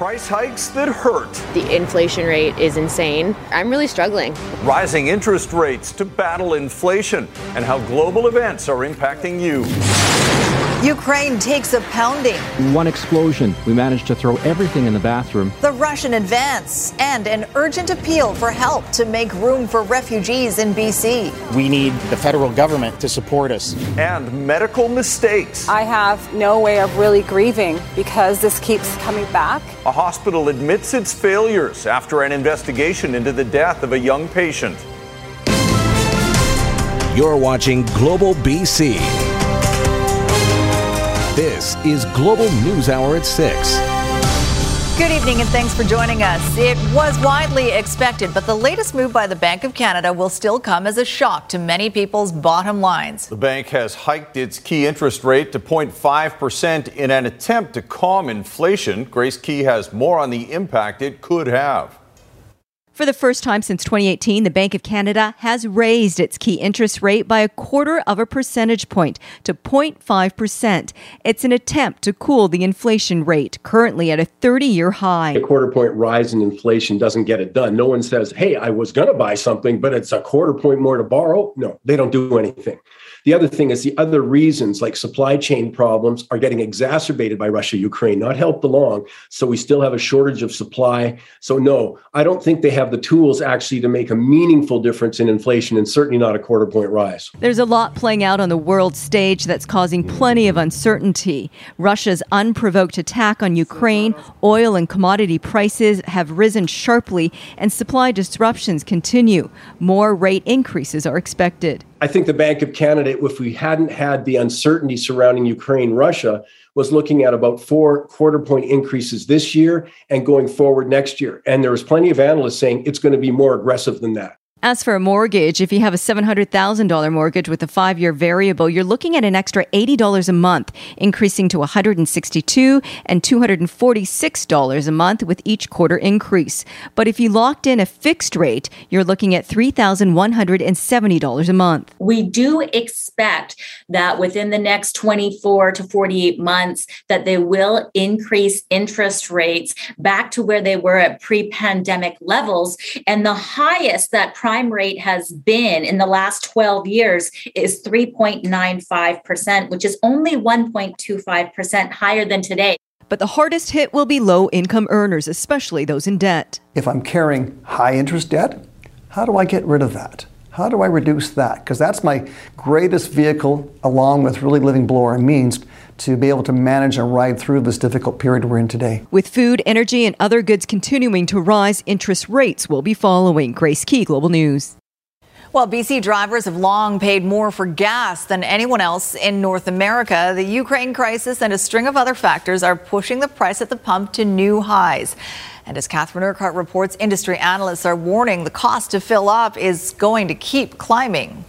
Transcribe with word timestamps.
price 0.00 0.26
hikes 0.26 0.68
that 0.68 0.88
hurt. 0.88 1.30
The 1.52 1.76
inflation 1.76 2.24
rate 2.24 2.56
is 2.56 2.78
insane. 2.78 3.36
I'm 3.50 3.68
really 3.68 3.86
struggling. 3.86 4.32
Rising 4.62 5.08
interest 5.08 5.52
rates 5.52 5.92
to 5.92 6.06
battle 6.06 6.54
inflation 6.54 7.28
and 7.54 7.66
how 7.66 7.80
global 7.80 8.26
events 8.26 8.70
are 8.70 8.78
impacting 8.78 9.38
you. 9.38 9.66
Ukraine 10.82 11.38
takes 11.38 11.74
a 11.74 11.82
pounding. 11.92 12.38
One 12.72 12.86
explosion. 12.86 13.54
We 13.66 13.74
managed 13.74 14.06
to 14.06 14.14
throw 14.14 14.36
everything 14.38 14.86
in 14.86 14.94
the 14.94 14.98
bathroom. 14.98 15.52
The 15.60 15.72
Russian 15.72 16.14
advance 16.14 16.94
and 16.98 17.28
an 17.28 17.44
urgent 17.54 17.90
appeal 17.90 18.34
for 18.34 18.50
help 18.50 18.90
to 18.92 19.04
make 19.04 19.30
room 19.34 19.68
for 19.68 19.82
refugees 19.82 20.58
in 20.58 20.72
BC. 20.72 21.54
We 21.54 21.68
need 21.68 21.92
the 22.08 22.16
federal 22.16 22.50
government 22.50 22.98
to 23.00 23.10
support 23.10 23.50
us. 23.50 23.76
And 23.98 24.46
medical 24.46 24.88
mistakes. 24.88 25.68
I 25.68 25.82
have 25.82 26.32
no 26.32 26.58
way 26.58 26.80
of 26.80 26.96
really 26.96 27.24
grieving 27.24 27.78
because 27.94 28.40
this 28.40 28.58
keeps 28.60 28.96
coming 28.96 29.30
back. 29.34 29.60
A 29.84 29.92
hospital 29.92 30.48
admits 30.48 30.94
its 30.94 31.12
failures 31.12 31.84
after 31.84 32.22
an 32.22 32.32
investigation 32.32 33.14
into 33.14 33.32
the 33.32 33.44
death 33.44 33.82
of 33.82 33.92
a 33.92 33.98
young 33.98 34.28
patient. 34.28 34.78
You're 37.14 37.36
watching 37.36 37.84
Global 37.86 38.32
BC. 38.36 39.29
This 41.36 41.76
is 41.86 42.06
Global 42.06 42.50
News 42.64 42.88
Hour 42.88 43.14
at 43.14 43.24
6. 43.24 43.78
Good 44.98 45.12
evening 45.12 45.40
and 45.40 45.48
thanks 45.50 45.72
for 45.72 45.84
joining 45.84 46.24
us. 46.24 46.42
It 46.58 46.76
was 46.92 47.16
widely 47.20 47.70
expected, 47.70 48.34
but 48.34 48.46
the 48.46 48.54
latest 48.54 48.96
move 48.96 49.12
by 49.12 49.28
the 49.28 49.36
Bank 49.36 49.62
of 49.62 49.72
Canada 49.72 50.12
will 50.12 50.28
still 50.28 50.58
come 50.58 50.88
as 50.88 50.98
a 50.98 51.04
shock 51.04 51.48
to 51.50 51.58
many 51.60 51.88
people's 51.88 52.32
bottom 52.32 52.80
lines. 52.80 53.28
The 53.28 53.36
bank 53.36 53.68
has 53.68 53.94
hiked 53.94 54.36
its 54.36 54.58
key 54.58 54.88
interest 54.88 55.22
rate 55.22 55.52
to 55.52 55.60
0.5% 55.60 56.96
in 56.96 57.12
an 57.12 57.26
attempt 57.26 57.74
to 57.74 57.82
calm 57.82 58.28
inflation. 58.28 59.04
Grace 59.04 59.36
Ke 59.36 59.62
has 59.64 59.92
more 59.92 60.18
on 60.18 60.30
the 60.30 60.50
impact 60.50 61.00
it 61.00 61.20
could 61.20 61.46
have. 61.46 61.99
For 63.00 63.06
the 63.06 63.14
first 63.14 63.42
time 63.42 63.62
since 63.62 63.82
2018, 63.82 64.44
the 64.44 64.50
Bank 64.50 64.74
of 64.74 64.82
Canada 64.82 65.34
has 65.38 65.66
raised 65.66 66.20
its 66.20 66.36
key 66.36 66.56
interest 66.56 67.00
rate 67.00 67.26
by 67.26 67.40
a 67.40 67.48
quarter 67.48 68.00
of 68.00 68.18
a 68.18 68.26
percentage 68.26 68.90
point 68.90 69.18
to 69.44 69.54
0.5%. 69.54 70.92
It's 71.24 71.42
an 71.42 71.50
attempt 71.50 72.02
to 72.02 72.12
cool 72.12 72.48
the 72.48 72.62
inflation 72.62 73.24
rate, 73.24 73.58
currently 73.62 74.10
at 74.10 74.20
a 74.20 74.26
30 74.26 74.66
year 74.66 74.90
high. 74.90 75.32
A 75.32 75.40
quarter 75.40 75.72
point 75.72 75.94
rise 75.94 76.34
in 76.34 76.42
inflation 76.42 76.98
doesn't 76.98 77.24
get 77.24 77.40
it 77.40 77.54
done. 77.54 77.74
No 77.74 77.86
one 77.86 78.02
says, 78.02 78.32
hey, 78.32 78.56
I 78.56 78.68
was 78.68 78.92
going 78.92 79.08
to 79.08 79.14
buy 79.14 79.32
something, 79.34 79.80
but 79.80 79.94
it's 79.94 80.12
a 80.12 80.20
quarter 80.20 80.52
point 80.52 80.78
more 80.78 80.98
to 80.98 81.02
borrow. 81.02 81.54
No, 81.56 81.80
they 81.86 81.96
don't 81.96 82.12
do 82.12 82.38
anything. 82.38 82.78
The 83.24 83.34
other 83.34 83.48
thing 83.48 83.70
is 83.70 83.82
the 83.82 83.96
other 83.98 84.22
reasons, 84.22 84.80
like 84.80 84.96
supply 84.96 85.36
chain 85.36 85.72
problems, 85.72 86.26
are 86.30 86.38
getting 86.38 86.60
exacerbated 86.60 87.38
by 87.38 87.48
Russia, 87.48 87.76
Ukraine, 87.76 88.18
not 88.18 88.36
helped 88.36 88.64
along. 88.64 89.06
So 89.28 89.46
we 89.46 89.56
still 89.56 89.80
have 89.80 89.92
a 89.92 89.98
shortage 89.98 90.42
of 90.42 90.52
supply. 90.52 91.18
So, 91.40 91.58
no, 91.58 91.98
I 92.14 92.24
don't 92.24 92.42
think 92.42 92.62
they 92.62 92.70
have 92.70 92.90
the 92.90 92.98
tools 92.98 93.40
actually 93.40 93.80
to 93.80 93.88
make 93.88 94.10
a 94.10 94.14
meaningful 94.14 94.80
difference 94.80 95.20
in 95.20 95.28
inflation 95.28 95.76
and 95.76 95.88
certainly 95.88 96.18
not 96.18 96.34
a 96.34 96.38
quarter 96.38 96.66
point 96.66 96.90
rise. 96.90 97.30
There's 97.40 97.58
a 97.58 97.64
lot 97.64 97.94
playing 97.94 98.24
out 98.24 98.40
on 98.40 98.48
the 98.48 98.56
world 98.56 98.96
stage 98.96 99.44
that's 99.44 99.66
causing 99.66 100.06
plenty 100.06 100.48
of 100.48 100.56
uncertainty. 100.56 101.50
Russia's 101.78 102.22
unprovoked 102.32 102.98
attack 102.98 103.42
on 103.42 103.56
Ukraine, 103.56 104.14
oil 104.42 104.76
and 104.76 104.88
commodity 104.88 105.38
prices 105.38 106.00
have 106.06 106.30
risen 106.32 106.66
sharply, 106.66 107.32
and 107.58 107.72
supply 107.72 108.12
disruptions 108.12 108.84
continue. 108.84 109.50
More 109.78 110.14
rate 110.14 110.42
increases 110.46 111.06
are 111.06 111.16
expected. 111.16 111.84
I 112.02 112.06
think 112.06 112.26
the 112.26 112.34
Bank 112.34 112.62
of 112.62 112.72
Canada, 112.72 113.22
if 113.22 113.38
we 113.38 113.52
hadn't 113.52 113.90
had 113.90 114.24
the 114.24 114.36
uncertainty 114.36 114.96
surrounding 114.96 115.44
Ukraine, 115.44 115.92
Russia, 115.92 116.42
was 116.74 116.92
looking 116.92 117.24
at 117.24 117.34
about 117.34 117.60
four 117.60 118.06
quarter 118.06 118.38
point 118.38 118.64
increases 118.64 119.26
this 119.26 119.54
year 119.54 119.86
and 120.08 120.24
going 120.24 120.48
forward 120.48 120.88
next 120.88 121.20
year. 121.20 121.42
And 121.46 121.62
there 121.62 121.70
was 121.70 121.82
plenty 121.82 122.08
of 122.10 122.18
analysts 122.18 122.58
saying 122.58 122.84
it's 122.86 122.98
going 122.98 123.12
to 123.12 123.18
be 123.18 123.30
more 123.30 123.54
aggressive 123.54 124.00
than 124.00 124.14
that. 124.14 124.39
As 124.62 124.82
for 124.82 124.94
a 124.94 125.00
mortgage, 125.00 125.62
if 125.62 125.72
you 125.72 125.80
have 125.80 125.94
a 125.94 125.96
$700,000 125.96 127.10
mortgage 127.10 127.48
with 127.48 127.62
a 127.62 127.66
five 127.66 127.98
year 127.98 128.12
variable, 128.12 128.68
you're 128.68 128.84
looking 128.84 129.16
at 129.16 129.24
an 129.24 129.34
extra 129.34 129.64
$80 129.72 130.28
a 130.28 130.34
month, 130.34 130.70
increasing 130.98 131.48
to 131.48 131.56
$162 131.56 132.84
and 133.06 133.22
$246 133.22 134.86
a 134.86 134.90
month 134.90 135.22
with 135.22 135.40
each 135.46 135.70
quarter 135.70 135.96
increase. 135.96 136.66
But 136.94 137.08
if 137.08 137.18
you 137.18 137.30
locked 137.30 137.66
in 137.66 137.80
a 137.80 137.86
fixed 137.86 138.36
rate, 138.36 138.68
you're 138.90 139.02
looking 139.02 139.34
at 139.34 139.48
$3,170 139.48 141.48
a 141.48 141.52
month. 141.54 141.94
We 141.98 142.22
do 142.22 142.60
expect 142.60 143.56
that 143.88 144.18
within 144.18 144.50
the 144.50 144.58
next 144.58 144.92
24 144.92 145.72
to 145.72 145.84
48 145.84 146.38
months 146.38 146.86
that 147.08 147.24
they 147.24 147.38
will 147.38 147.90
increase 147.94 148.62
interest 148.68 149.30
rates 149.30 149.74
back 149.96 150.30
to 150.32 150.42
where 150.42 150.60
they 150.60 150.76
were 150.76 150.98
at 150.98 151.22
pre-pandemic 151.22 152.18
levels 152.20 152.76
and 153.06 153.24
the 153.24 153.32
highest 153.32 154.12
that 154.12 154.34
prime 154.50 154.72
rate 154.72 154.98
has 154.98 155.30
been 155.30 155.84
in 155.84 155.98
the 155.98 156.06
last 156.06 156.42
12 156.42 156.88
years 156.88 157.30
is 157.54 157.84
3.95%, 157.84 159.70
which 159.70 159.84
is 159.84 159.96
only 160.02 160.32
1.25% 160.32 161.92
higher 161.92 162.24
than 162.24 162.42
today. 162.42 162.76
But 163.08 163.20
the 163.20 163.28
hardest 163.28 163.70
hit 163.70 163.92
will 163.92 164.06
be 164.06 164.18
low 164.18 164.50
income 164.50 164.88
earners, 164.90 165.28
especially 165.28 165.84
those 165.84 166.08
in 166.08 166.18
debt. 166.18 166.58
If 166.74 166.88
I'm 166.88 167.00
carrying 167.00 167.60
high 167.62 167.94
interest 167.94 168.30
debt, 168.30 168.66
how 169.10 169.24
do 169.24 169.36
I 169.36 169.44
get 169.44 169.64
rid 169.64 169.82
of 169.82 169.92
that? 169.92 170.26
How 170.60 170.68
do 170.68 170.82
I 170.82 170.88
reduce 170.88 171.30
that? 171.30 171.64
Because 171.64 171.78
that's 171.78 172.04
my 172.04 172.28
greatest 172.54 173.12
vehicle, 173.12 173.72
along 173.82 174.24
with 174.24 174.42
really 174.42 174.60
living 174.60 174.86
below 174.86 175.04
our 175.04 175.18
means, 175.18 175.58
to 175.96 176.18
be 176.18 176.28
able 176.28 176.42
to 176.42 176.52
manage 176.52 176.98
and 176.98 177.14
ride 177.14 177.38
through 177.38 177.62
this 177.62 177.78
difficult 177.78 178.18
period 178.18 178.44
we're 178.44 178.58
in 178.58 178.68
today. 178.68 179.06
With 179.10 179.26
food, 179.26 179.62
energy, 179.64 180.04
and 180.04 180.14
other 180.20 180.42
goods 180.42 180.66
continuing 180.66 181.24
to 181.26 181.40
rise, 181.40 181.82
interest 181.86 182.28
rates 182.28 182.68
will 182.68 182.82
be 182.82 182.92
following. 182.92 183.52
Grace 183.52 183.86
Ke, 183.86 184.04
Global 184.04 184.28
News. 184.28 184.76
Well, 185.54 185.66
BC 185.66 186.02
drivers 186.02 186.44
have 186.44 186.56
long 186.56 187.00
paid 187.00 187.24
more 187.24 187.50
for 187.50 187.64
gas 187.64 188.26
than 188.26 188.44
anyone 188.44 188.82
else 188.82 189.14
in 189.14 189.40
North 189.40 189.66
America. 189.66 190.32
The 190.36 190.44
Ukraine 190.44 190.92
crisis 190.92 191.40
and 191.40 191.54
a 191.54 191.58
string 191.58 191.86
of 191.86 191.96
other 191.96 192.14
factors 192.14 192.62
are 192.62 192.76
pushing 192.76 193.20
the 193.20 193.28
price 193.28 193.62
at 193.62 193.70
the 193.70 193.76
pump 193.76 194.12
to 194.12 194.26
new 194.26 194.60
highs. 194.60 195.16
And 195.66 195.76
as 195.76 195.86
Catherine 195.86 196.24
Urquhart 196.24 196.54
reports, 196.54 196.96
industry 196.98 197.38
analysts 197.38 197.86
are 197.86 197.96
warning 197.96 198.44
the 198.44 198.50
cost 198.50 198.90
to 198.92 199.00
fill 199.00 199.28
up 199.28 199.56
is 199.56 199.94
going 199.98 200.28
to 200.28 200.34
keep 200.34 200.78
climbing. 200.78 201.44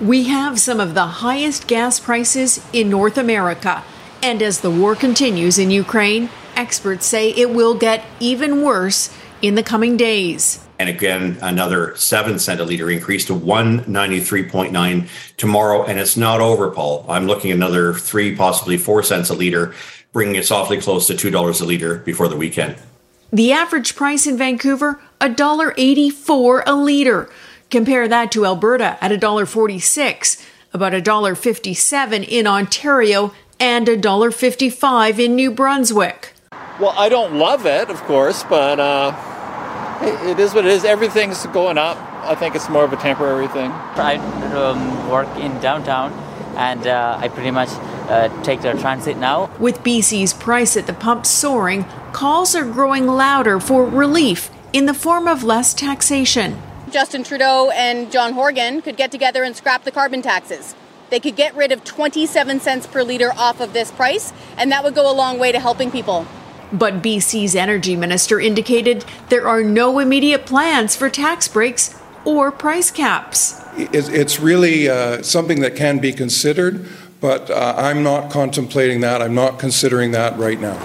We 0.00 0.24
have 0.24 0.58
some 0.60 0.80
of 0.80 0.94
the 0.94 1.06
highest 1.06 1.66
gas 1.66 2.00
prices 2.00 2.64
in 2.72 2.90
North 2.90 3.16
America. 3.16 3.84
And 4.22 4.42
as 4.42 4.60
the 4.60 4.70
war 4.70 4.96
continues 4.96 5.58
in 5.58 5.70
Ukraine, 5.70 6.30
experts 6.56 7.06
say 7.06 7.30
it 7.30 7.50
will 7.50 7.74
get 7.74 8.04
even 8.20 8.62
worse 8.62 9.14
in 9.40 9.54
the 9.54 9.62
coming 9.62 9.96
days. 9.96 10.64
And 10.78 10.88
again, 10.88 11.38
another 11.40 11.94
seven 11.96 12.38
cent 12.38 12.60
a 12.60 12.64
liter 12.64 12.90
increase 12.90 13.24
to 13.26 13.32
193.9 13.32 15.08
tomorrow. 15.36 15.84
And 15.84 16.00
it's 16.00 16.16
not 16.16 16.40
over, 16.40 16.70
Paul. 16.70 17.06
I'm 17.08 17.26
looking 17.26 17.52
at 17.52 17.56
another 17.56 17.94
three, 17.94 18.34
possibly 18.34 18.76
four 18.76 19.02
cents 19.02 19.30
a 19.30 19.34
liter, 19.34 19.72
bringing 20.14 20.36
it 20.36 20.46
softly 20.46 20.80
close 20.80 21.06
to 21.08 21.12
$2 21.12 21.60
a 21.60 21.64
liter 21.64 21.98
before 21.98 22.28
the 22.28 22.36
weekend. 22.36 22.76
The 23.30 23.52
average 23.52 23.96
price 23.96 24.26
in 24.26 24.38
Vancouver, 24.38 25.00
$1.84 25.20 26.62
a 26.64 26.74
liter. 26.74 27.28
Compare 27.68 28.06
that 28.06 28.30
to 28.32 28.46
Alberta 28.46 28.96
at 29.02 29.10
$1.46, 29.10 30.46
about 30.72 30.92
$1.57 30.92 32.28
in 32.28 32.46
Ontario, 32.46 33.34
and 33.58 33.88
$1.55 33.88 35.18
in 35.18 35.34
New 35.34 35.50
Brunswick. 35.50 36.32
Well, 36.78 36.94
I 36.96 37.08
don't 37.08 37.34
love 37.34 37.66
it, 37.66 37.90
of 37.90 38.00
course, 38.02 38.44
but 38.44 38.78
uh, 38.78 39.12
it 40.28 40.38
is 40.38 40.54
what 40.54 40.64
it 40.64 40.70
is. 40.70 40.84
Everything's 40.84 41.44
going 41.46 41.76
up. 41.76 41.96
I 42.22 42.36
think 42.36 42.54
it's 42.54 42.68
more 42.68 42.84
of 42.84 42.92
a 42.92 42.96
temporary 42.96 43.48
thing. 43.48 43.72
I 43.72 44.16
um, 44.54 45.10
work 45.10 45.28
in 45.38 45.58
downtown, 45.60 46.12
and 46.56 46.86
uh, 46.86 47.18
I 47.20 47.26
pretty 47.26 47.50
much 47.50 47.70
uh, 48.08 48.42
take 48.42 48.60
their 48.62 48.74
transit 48.74 49.16
now. 49.16 49.50
With 49.58 49.80
BC's 49.80 50.32
price 50.32 50.76
at 50.76 50.86
the 50.86 50.92
pump 50.92 51.26
soaring, 51.26 51.84
calls 52.12 52.54
are 52.54 52.64
growing 52.64 53.06
louder 53.06 53.60
for 53.60 53.84
relief 53.84 54.50
in 54.72 54.86
the 54.86 54.94
form 54.94 55.28
of 55.28 55.44
less 55.44 55.74
taxation. 55.74 56.60
Justin 56.90 57.24
Trudeau 57.24 57.70
and 57.70 58.12
John 58.12 58.34
Horgan 58.34 58.82
could 58.82 58.96
get 58.96 59.10
together 59.10 59.42
and 59.42 59.56
scrap 59.56 59.84
the 59.84 59.90
carbon 59.90 60.22
taxes. 60.22 60.74
They 61.10 61.20
could 61.20 61.36
get 61.36 61.54
rid 61.54 61.72
of 61.72 61.84
27 61.84 62.60
cents 62.60 62.86
per 62.86 63.02
litre 63.02 63.32
off 63.36 63.60
of 63.60 63.72
this 63.72 63.90
price, 63.90 64.32
and 64.56 64.70
that 64.72 64.84
would 64.84 64.94
go 64.94 65.10
a 65.10 65.14
long 65.14 65.38
way 65.38 65.52
to 65.52 65.60
helping 65.60 65.90
people. 65.90 66.26
But 66.72 67.02
BC's 67.02 67.54
energy 67.54 67.94
minister 67.94 68.40
indicated 68.40 69.04
there 69.28 69.46
are 69.46 69.62
no 69.62 69.98
immediate 69.98 70.46
plans 70.46 70.96
for 70.96 71.08
tax 71.08 71.46
breaks 71.46 71.94
or 72.24 72.50
price 72.50 72.90
caps. 72.90 73.60
It's 73.76 74.40
really 74.40 74.88
uh, 74.88 75.22
something 75.22 75.60
that 75.60 75.76
can 75.76 75.98
be 75.98 76.12
considered, 76.12 76.88
but 77.24 77.48
uh, 77.48 77.72
I'm 77.78 78.02
not 78.02 78.30
contemplating 78.30 79.00
that. 79.00 79.22
I'm 79.22 79.34
not 79.34 79.58
considering 79.58 80.10
that 80.10 80.36
right 80.36 80.60
now. 80.60 80.76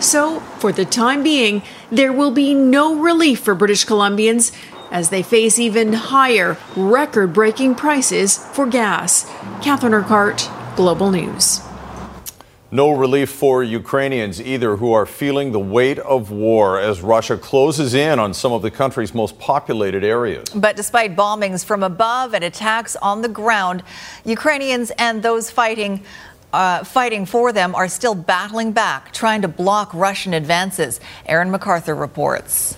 So, 0.00 0.40
for 0.40 0.72
the 0.72 0.86
time 0.86 1.22
being, 1.22 1.60
there 1.92 2.10
will 2.10 2.30
be 2.30 2.54
no 2.54 2.94
relief 2.98 3.40
for 3.40 3.54
British 3.54 3.84
Columbians 3.84 4.50
as 4.90 5.10
they 5.10 5.22
face 5.22 5.58
even 5.58 5.92
higher, 5.92 6.56
record 6.74 7.34
breaking 7.34 7.74
prices 7.74 8.38
for 8.54 8.64
gas. 8.64 9.26
Catherine 9.60 9.92
Urquhart, 9.92 10.48
Global 10.74 11.10
News. 11.10 11.65
No 12.72 12.90
relief 12.90 13.30
for 13.30 13.62
Ukrainians 13.62 14.42
either, 14.42 14.76
who 14.76 14.92
are 14.92 15.06
feeling 15.06 15.52
the 15.52 15.60
weight 15.60 16.00
of 16.00 16.32
war 16.32 16.80
as 16.80 17.00
Russia 17.00 17.36
closes 17.36 17.94
in 17.94 18.18
on 18.18 18.34
some 18.34 18.52
of 18.52 18.62
the 18.62 18.72
country's 18.72 19.14
most 19.14 19.38
populated 19.38 20.02
areas. 20.02 20.48
But 20.50 20.74
despite 20.74 21.14
bombings 21.14 21.64
from 21.64 21.84
above 21.84 22.34
and 22.34 22.42
attacks 22.42 22.96
on 22.96 23.22
the 23.22 23.28
ground, 23.28 23.84
Ukrainians 24.24 24.90
and 24.98 25.22
those 25.22 25.48
fighting 25.48 26.02
uh, 26.52 26.82
fighting 26.84 27.26
for 27.26 27.52
them 27.52 27.74
are 27.74 27.86
still 27.86 28.14
battling 28.14 28.72
back, 28.72 29.12
trying 29.12 29.42
to 29.42 29.48
block 29.48 29.92
Russian 29.92 30.32
advances. 30.32 31.00
Aaron 31.26 31.50
MacArthur 31.50 31.94
reports. 31.94 32.76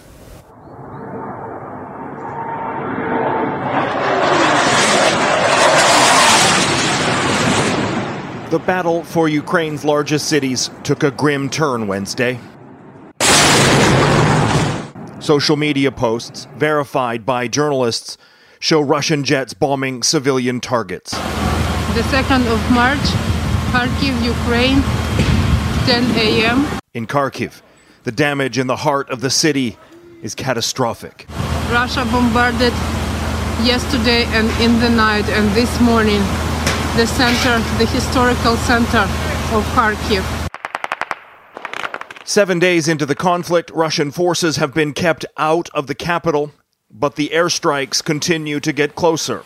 The 8.50 8.58
battle 8.58 9.04
for 9.04 9.28
Ukraine's 9.28 9.84
largest 9.84 10.26
cities 10.26 10.70
took 10.82 11.02
a 11.02 11.10
grim 11.10 11.50
turn 11.50 11.86
Wednesday. 11.86 12.40
Social 15.20 15.56
media 15.56 15.92
posts, 15.92 16.46
verified 16.56 17.26
by 17.26 17.46
journalists, 17.46 18.16
show 18.58 18.80
Russian 18.80 19.22
jets 19.22 19.52
bombing 19.52 20.02
civilian 20.02 20.62
targets. 20.62 21.10
The 21.10 22.04
2nd 22.08 22.50
of 22.50 22.70
March, 22.70 23.06
Kharkiv, 23.68 24.16
Ukraine, 24.24 24.80
10 25.84 26.04
a.m. 26.16 26.80
In 26.94 27.06
Kharkiv, 27.06 27.60
the 28.04 28.12
damage 28.12 28.56
in 28.56 28.66
the 28.66 28.76
heart 28.76 29.10
of 29.10 29.20
the 29.20 29.28
city 29.28 29.76
is 30.22 30.34
catastrophic. 30.34 31.26
Russia 31.70 32.06
bombarded 32.10 32.72
yesterday 33.62 34.24
and 34.28 34.48
in 34.62 34.80
the 34.80 34.88
night 34.88 35.28
and 35.28 35.54
this 35.54 35.78
morning 35.82 36.22
the 36.98 37.06
center, 37.06 37.60
the 37.78 37.86
historical 37.86 38.56
center 38.56 39.02
of 39.54 39.64
Kharkiv. 39.76 40.24
Seven 42.24 42.58
days 42.58 42.88
into 42.88 43.06
the 43.06 43.14
conflict, 43.14 43.70
Russian 43.70 44.10
forces 44.10 44.56
have 44.56 44.74
been 44.74 44.92
kept 44.92 45.24
out 45.36 45.68
of 45.74 45.86
the 45.86 45.94
capital, 45.94 46.50
but 46.90 47.14
the 47.14 47.28
airstrikes 47.28 48.02
continue 48.02 48.58
to 48.58 48.72
get 48.72 48.96
closer. 48.96 49.44